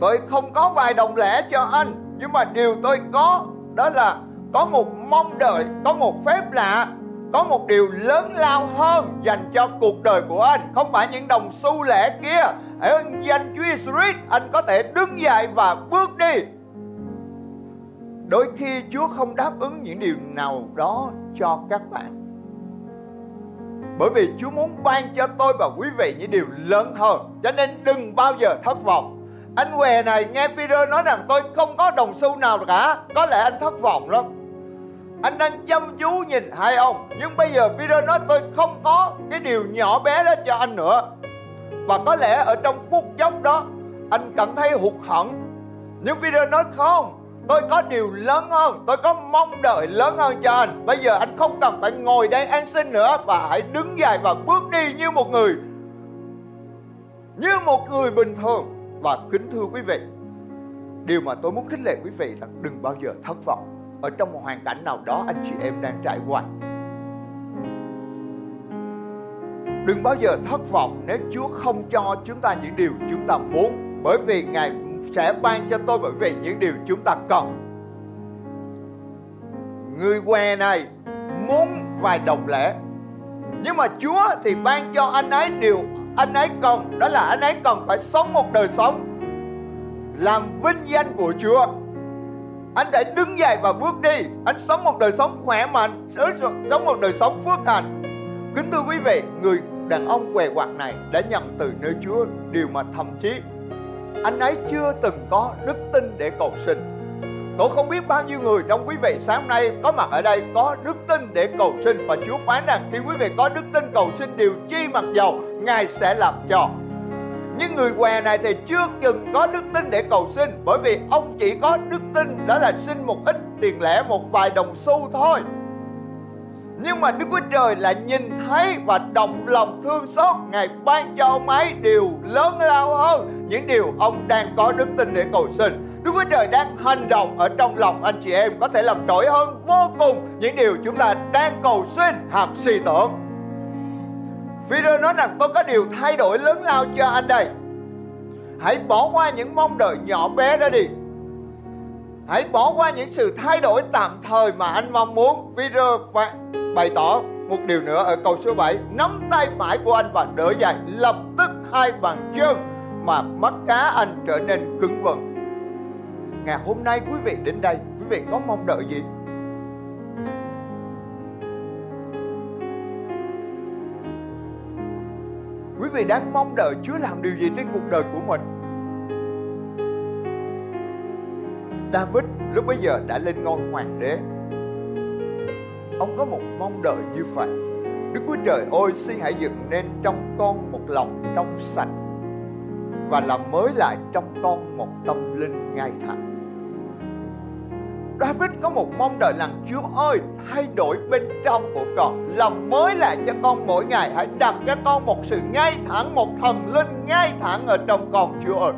Tôi 0.00 0.18
không 0.30 0.52
có 0.52 0.72
vài 0.74 0.94
đồng 0.94 1.16
lẻ 1.16 1.42
cho 1.50 1.62
anh, 1.72 2.16
Nhưng 2.18 2.32
mà 2.32 2.44
điều 2.44 2.74
tôi 2.82 3.00
có 3.12 3.46
Đó 3.74 3.90
là 3.90 4.16
có 4.52 4.64
một 4.64 4.94
mong 4.94 5.38
đợi, 5.38 5.64
Có 5.84 5.92
một 5.92 6.14
phép 6.26 6.52
lạ, 6.52 6.88
Có 7.32 7.44
một 7.44 7.66
điều 7.66 7.88
lớn 7.90 8.32
lao 8.34 8.66
hơn 8.66 9.20
Dành 9.22 9.50
cho 9.54 9.68
cuộc 9.80 10.02
đời 10.02 10.22
của 10.28 10.42
anh. 10.42 10.60
Không 10.74 10.92
phải 10.92 11.08
những 11.12 11.28
đồng 11.28 11.52
xu 11.52 11.82
lẻ 11.82 12.18
kia. 12.22 12.42
Ơn 12.80 13.24
danh 13.24 13.54
Chúa 13.56 13.62
Jesus 13.62 14.12
Anh 14.30 14.48
có 14.52 14.62
thể 14.62 14.82
đứng 14.82 15.20
dậy 15.20 15.48
và 15.54 15.76
bước 15.90 16.16
đi. 16.16 16.42
Đôi 18.28 18.46
khi 18.56 18.82
Chúa 18.90 19.08
không 19.16 19.36
đáp 19.36 19.52
ứng 19.60 19.82
những 19.82 19.98
điều 19.98 20.14
nào 20.34 20.68
đó 20.74 21.10
cho 21.34 21.60
các 21.70 21.90
bạn. 21.90 22.18
Bởi 23.98 24.10
vì 24.14 24.28
Chúa 24.38 24.50
muốn 24.50 24.82
ban 24.84 25.04
cho 25.16 25.26
tôi 25.26 25.52
và 25.58 25.70
quý 25.76 25.88
vị 25.98 26.14
những 26.18 26.30
điều 26.30 26.44
lớn 26.68 26.94
hơn. 26.96 27.40
Cho 27.42 27.52
nên 27.52 27.70
đừng 27.84 28.16
bao 28.16 28.32
giờ 28.40 28.56
thất 28.64 28.84
vọng. 28.84 29.17
Anh 29.56 29.76
què 29.76 30.02
này 30.02 30.26
nghe 30.32 30.48
video 30.48 30.86
nói 30.86 31.02
rằng 31.06 31.24
tôi 31.28 31.42
không 31.56 31.76
có 31.76 31.90
đồng 31.90 32.14
xu 32.14 32.36
nào 32.36 32.58
cả, 32.68 32.96
Có 33.14 33.26
lẽ 33.26 33.38
anh 33.38 33.60
thất 33.60 33.80
vọng 33.80 34.10
lắm. 34.10 34.24
Anh 35.22 35.38
đang 35.38 35.66
chăm 35.66 35.96
chú 35.98 36.10
nhìn 36.28 36.50
hai 36.58 36.76
ông, 36.76 37.08
Nhưng 37.18 37.36
bây 37.36 37.50
giờ 37.50 37.68
video 37.78 38.00
nói 38.00 38.18
tôi 38.28 38.40
không 38.56 38.80
có 38.84 39.12
cái 39.30 39.40
điều 39.40 39.64
nhỏ 39.64 39.98
bé 39.98 40.24
đó 40.24 40.34
cho 40.46 40.54
anh 40.54 40.76
nữa. 40.76 41.10
Và 41.86 41.98
có 42.06 42.16
lẽ 42.16 42.34
ở 42.46 42.54
trong 42.62 42.86
phút 42.90 43.04
chốc 43.18 43.42
đó, 43.42 43.64
Anh 44.10 44.32
cảm 44.36 44.56
thấy 44.56 44.70
hụt 44.70 44.92
hẫng. 45.06 45.32
Nhưng 46.02 46.20
video 46.20 46.46
nói 46.46 46.64
không, 46.76 47.14
Tôi 47.48 47.62
có 47.70 47.82
điều 47.82 48.10
lớn 48.12 48.50
hơn, 48.50 48.84
Tôi 48.86 48.96
có 48.96 49.14
mong 49.14 49.62
đợi 49.62 49.86
lớn 49.86 50.16
hơn 50.18 50.40
cho 50.42 50.52
anh. 50.52 50.86
Bây 50.86 50.96
giờ 50.96 51.18
anh 51.18 51.36
không 51.36 51.58
cần 51.60 51.78
phải 51.80 51.92
ngồi 51.92 52.28
đây 52.28 52.46
an 52.46 52.68
sinh 52.68 52.92
nữa 52.92 53.16
Và 53.26 53.48
hãy 53.50 53.62
đứng 53.72 53.98
dậy 53.98 54.18
và 54.22 54.34
bước 54.34 54.70
đi 54.72 54.94
như 54.98 55.10
một 55.10 55.30
người, 55.30 55.54
Như 57.36 57.58
một 57.64 57.90
người 57.90 58.10
bình 58.10 58.36
thường. 58.42 58.77
Và 59.02 59.18
kính 59.32 59.48
thưa 59.52 59.64
quý 59.72 59.80
vị, 59.80 60.00
Điều 61.04 61.20
mà 61.20 61.34
tôi 61.34 61.52
muốn 61.52 61.68
khích 61.68 61.80
lệ 61.84 61.96
quý 62.04 62.10
vị 62.18 62.34
là 62.40 62.46
đừng 62.62 62.82
bao 62.82 62.94
giờ 63.02 63.14
thất 63.24 63.36
vọng 63.44 63.98
Ở 64.02 64.10
trong 64.10 64.32
một 64.32 64.40
hoàn 64.42 64.60
cảnh 64.64 64.84
nào 64.84 64.98
đó 65.04 65.24
anh 65.26 65.44
chị 65.44 65.52
em 65.62 65.74
đang 65.80 66.00
trải 66.04 66.18
qua. 66.28 66.42
Đừng 69.86 70.02
bao 70.02 70.14
giờ 70.20 70.36
thất 70.50 70.70
vọng 70.70 71.02
nếu 71.06 71.18
Chúa 71.30 71.48
không 71.48 71.82
cho 71.90 72.16
chúng 72.24 72.40
ta 72.40 72.56
những 72.62 72.76
điều 72.76 72.90
chúng 73.10 73.26
ta 73.26 73.38
muốn, 73.38 74.00
Bởi 74.02 74.18
vì 74.26 74.42
Ngài 74.42 74.72
sẽ 75.14 75.34
ban 75.42 75.60
cho 75.70 75.78
tôi 75.86 75.98
bởi 75.98 76.12
vì 76.20 76.34
những 76.42 76.58
điều 76.58 76.72
chúng 76.86 77.00
ta 77.04 77.16
cần. 77.28 77.64
Người 79.98 80.20
què 80.20 80.56
này 80.56 80.86
muốn 81.48 81.68
vài 82.00 82.18
đồng 82.18 82.48
lẻ, 82.48 82.74
nhưng 83.64 83.76
mà 83.76 83.86
Chúa 83.98 84.28
thì 84.44 84.54
ban 84.54 84.94
cho 84.94 85.04
anh 85.04 85.30
ấy 85.30 85.50
điều 85.50 85.78
anh 86.18 86.32
ấy 86.32 86.48
cần 86.62 86.98
đó 86.98 87.08
là 87.08 87.20
anh 87.20 87.40
ấy 87.40 87.54
cần 87.64 87.84
phải 87.86 87.98
sống 87.98 88.32
một 88.32 88.52
đời 88.52 88.68
sống. 88.68 89.04
Làm 90.18 90.60
vinh 90.62 90.76
danh 90.84 91.12
của 91.16 91.32
Chúa. 91.38 91.66
Anh 92.74 92.86
đã 92.92 93.02
đứng 93.16 93.38
dậy 93.38 93.56
và 93.62 93.72
bước 93.72 94.00
đi. 94.02 94.26
Anh 94.44 94.58
sống 94.58 94.84
một 94.84 94.98
đời 94.98 95.12
sống 95.12 95.42
khỏe 95.44 95.66
mạnh, 95.66 96.08
sống 96.70 96.84
một 96.84 97.00
đời 97.00 97.12
sống 97.12 97.42
phước 97.44 97.66
hạnh. 97.66 98.02
Kính 98.56 98.70
thưa 98.72 98.82
quý 98.88 98.96
vị, 99.04 99.22
người 99.42 99.60
đàn 99.88 100.06
ông 100.06 100.34
què 100.34 100.48
quạt 100.54 100.68
này 100.68 100.94
đã 101.12 101.20
nhận 101.30 101.56
từ 101.58 101.72
nơi 101.80 101.94
Chúa, 102.00 102.26
điều 102.50 102.68
mà 102.68 102.82
thậm 102.96 103.06
chí 103.20 103.32
anh 104.24 104.38
ấy 104.38 104.56
chưa 104.70 104.94
từng 105.02 105.26
có 105.30 105.52
đức 105.66 105.76
tin 105.92 106.14
để 106.18 106.30
cầu 106.38 106.52
xin. 106.66 106.97
Tôi 107.58 107.68
không 107.74 107.88
biết 107.88 108.08
bao 108.08 108.24
nhiêu 108.24 108.40
người 108.40 108.62
trong 108.68 108.88
quý 108.88 108.96
vị 109.02 109.16
sáng 109.18 109.48
nay 109.48 109.72
có 109.82 109.92
mặt 109.92 110.08
ở 110.10 110.22
đây, 110.22 110.42
có 110.54 110.76
đức 110.84 110.96
tin 111.08 111.20
để 111.32 111.48
cầu 111.58 111.74
xin. 111.84 112.06
Và 112.06 112.16
Chúa 112.26 112.38
phán 112.46 112.64
rằng, 112.66 112.88
khi 112.92 112.98
quý 112.98 113.16
vị 113.20 113.30
có 113.36 113.48
đức 113.48 113.64
tin 113.72 113.84
cầu 113.94 114.10
xin 114.14 114.36
điều 114.36 114.52
chi 114.68 114.88
mặc 114.92 115.04
dầu, 115.14 115.40
Ngài 115.62 115.88
sẽ 115.88 116.14
làm 116.14 116.34
cho. 116.48 116.68
Nhưng 117.58 117.74
người 117.74 117.92
què 117.92 118.20
này 118.20 118.38
thì 118.38 118.56
chưa 118.66 118.88
từng 119.02 119.26
có 119.34 119.46
đức 119.46 119.64
tin 119.74 119.90
để 119.90 120.02
cầu 120.10 120.28
xin, 120.32 120.50
Bởi 120.64 120.78
vì 120.82 120.98
ông 121.10 121.36
chỉ 121.40 121.54
có 121.62 121.76
đức 121.76 122.00
tin 122.14 122.46
đó 122.46 122.58
là 122.58 122.72
xin 122.78 123.06
một 123.06 123.18
ít 123.26 123.36
tiền 123.60 123.82
lẻ, 123.82 124.02
một 124.08 124.32
vài 124.32 124.50
đồng 124.50 124.74
xu 124.74 125.10
thôi. 125.12 125.40
Nhưng 126.82 127.00
mà 127.00 127.10
Đức 127.10 127.26
Chúa 127.30 127.40
Trời 127.52 127.76
lại 127.76 127.94
nhìn 128.06 128.30
thấy 128.48 128.76
và 128.86 128.98
động 128.98 129.44
lòng 129.46 129.80
thương 129.84 130.06
xót, 130.06 130.36
Ngài 130.50 130.68
ban 130.84 131.16
cho 131.16 131.26
ông 131.26 131.48
ấy 131.48 131.72
điều 131.72 132.10
lớn 132.22 132.58
lao 132.60 132.96
hơn 132.96 133.46
Những 133.48 133.66
điều 133.66 133.94
ông 133.98 134.28
đang 134.28 134.46
có 134.56 134.72
đức 134.72 134.88
tin 134.98 135.14
để 135.14 135.26
cầu 135.32 135.48
xin. 135.58 135.87
Đức 136.02 136.10
Chúa 136.14 136.24
Trời 136.30 136.46
đang 136.46 136.76
hành 136.76 137.08
động 137.08 137.38
ở 137.38 137.48
trong 137.58 137.78
lòng 137.78 138.04
anh 138.04 138.20
chị 138.24 138.32
em 138.32 138.52
Có 138.60 138.68
thể 138.68 138.82
làm 138.82 139.06
trỗi 139.08 139.26
hơn 139.26 139.62
vô 139.66 139.90
cùng 139.98 140.28
những 140.38 140.56
điều 140.56 140.76
chúng 140.84 140.96
ta 140.96 141.14
đang 141.32 141.52
cầu 141.62 141.86
xin 141.96 142.14
hoặc 142.30 142.48
suy 142.54 142.78
tưởng. 142.78 143.12
Peter 144.70 145.00
nói 145.00 145.12
rằng 145.16 145.36
tôi 145.38 145.48
có 145.54 145.62
điều 145.62 145.86
thay 146.00 146.16
đổi 146.16 146.38
lớn 146.38 146.62
lao 146.62 146.84
cho 146.96 147.06
anh 147.06 147.28
đây. 147.28 147.48
Hãy 148.60 148.78
bỏ 148.88 149.10
qua 149.12 149.30
những 149.30 149.54
mong 149.54 149.78
đợi 149.78 149.96
nhỏ 150.04 150.28
bé 150.28 150.56
đó 150.56 150.68
đi. 150.68 150.88
Hãy 152.28 152.44
bỏ 152.52 152.72
qua 152.76 152.90
những 152.90 153.12
sự 153.12 153.34
thay 153.36 153.60
đổi 153.60 153.82
tạm 153.92 154.10
thời 154.22 154.52
mà 154.52 154.68
anh 154.68 154.92
mong 154.92 155.14
muốn. 155.14 155.54
Peter 155.56 155.84
bày 156.74 156.90
tỏ 156.94 157.20
một 157.48 157.58
điều 157.66 157.80
nữa 157.80 158.04
ở 158.04 158.16
câu 158.24 158.36
số 158.44 158.54
7 158.54 158.78
Nắm 158.90 159.20
tay 159.30 159.48
phải 159.58 159.78
của 159.84 159.94
anh 159.94 160.10
và 160.12 160.26
đỡ 160.34 160.52
dậy. 160.58 160.74
Lập 160.86 161.16
tức 161.38 161.50
hai 161.72 161.92
bàn 161.92 162.32
chân 162.36 162.56
Mà 163.04 163.22
mắt 163.22 163.54
cá 163.66 163.78
anh 163.78 164.24
trở 164.26 164.38
nên 164.38 164.78
cứng 164.80 165.02
vững 165.02 165.37
Ngày 166.48 166.58
hôm 166.64 166.84
nay 166.84 167.00
quý 167.00 167.18
vị 167.24 167.36
đến 167.44 167.60
đây, 167.60 167.76
Quý 168.00 168.06
vị 168.08 168.22
có 168.30 168.40
mong 168.46 168.66
đợi 168.66 168.84
gì? 168.88 169.02
Quý 175.80 175.88
vị 175.92 176.04
đang 176.04 176.32
mong 176.32 176.54
đợi 176.56 176.74
Chúa 176.82 176.98
làm 176.98 177.22
điều 177.22 177.36
gì 177.36 177.50
trên 177.56 177.66
cuộc 177.72 177.90
đời 177.90 178.02
của 178.12 178.20
mình? 178.26 178.40
David 181.92 182.24
lúc 182.54 182.66
bấy 182.66 182.76
giờ 182.80 183.00
đã 183.06 183.18
lên 183.18 183.44
ngôi 183.44 183.60
hoàng 183.72 183.98
đế 183.98 184.18
Ông 185.98 186.14
có 186.18 186.24
một 186.24 186.40
mong 186.58 186.82
đợi 186.82 186.98
như 187.14 187.24
vậy 187.34 187.48
Đức 188.12 188.20
Chúa 188.26 188.36
Trời 188.44 188.66
ơi, 188.72 188.92
xin 188.94 189.18
hãy 189.20 189.34
dựng 189.34 189.56
nên 189.70 189.84
trong 190.02 190.36
con 190.38 190.72
một 190.72 190.80
lòng 190.88 191.32
trong 191.34 191.56
sạch 191.58 191.88
Và 193.10 193.20
làm 193.20 193.40
mới 193.50 193.68
lại 193.74 193.96
trong 194.12 194.34
con 194.42 194.76
một 194.76 194.88
tâm 195.06 195.40
linh 195.40 195.74
ngay 195.74 195.92
thẳng 196.06 196.37
David 198.20 198.50
có 198.62 198.70
một 198.70 198.88
mong 198.98 199.18
đợi 199.18 199.32
rằng 199.38 199.50
Chúa 199.70 199.82
ơi, 199.96 200.18
thay 200.50 200.68
đổi 200.74 200.96
bên 201.10 201.28
trong 201.44 201.74
của 201.74 201.84
con. 201.96 202.28
Làm 202.36 202.70
mới 202.70 202.94
lại 202.94 203.16
cho 203.26 203.32
con 203.42 203.66
mỗi 203.66 203.84
ngày. 203.84 204.10
Hãy 204.14 204.28
đặt 204.38 204.54
cho 204.66 204.74
con 204.84 205.06
một 205.06 205.18
sự 205.22 205.40
ngay 205.52 205.76
thẳng, 205.88 206.14
Một 206.14 206.28
thần 206.40 206.74
linh 206.74 207.04
ngay 207.06 207.32
thẳng 207.40 207.66
ở 207.66 207.76
trong 207.86 208.12
con, 208.12 208.40
Chúa 208.44 208.58
ơi. 208.58 208.72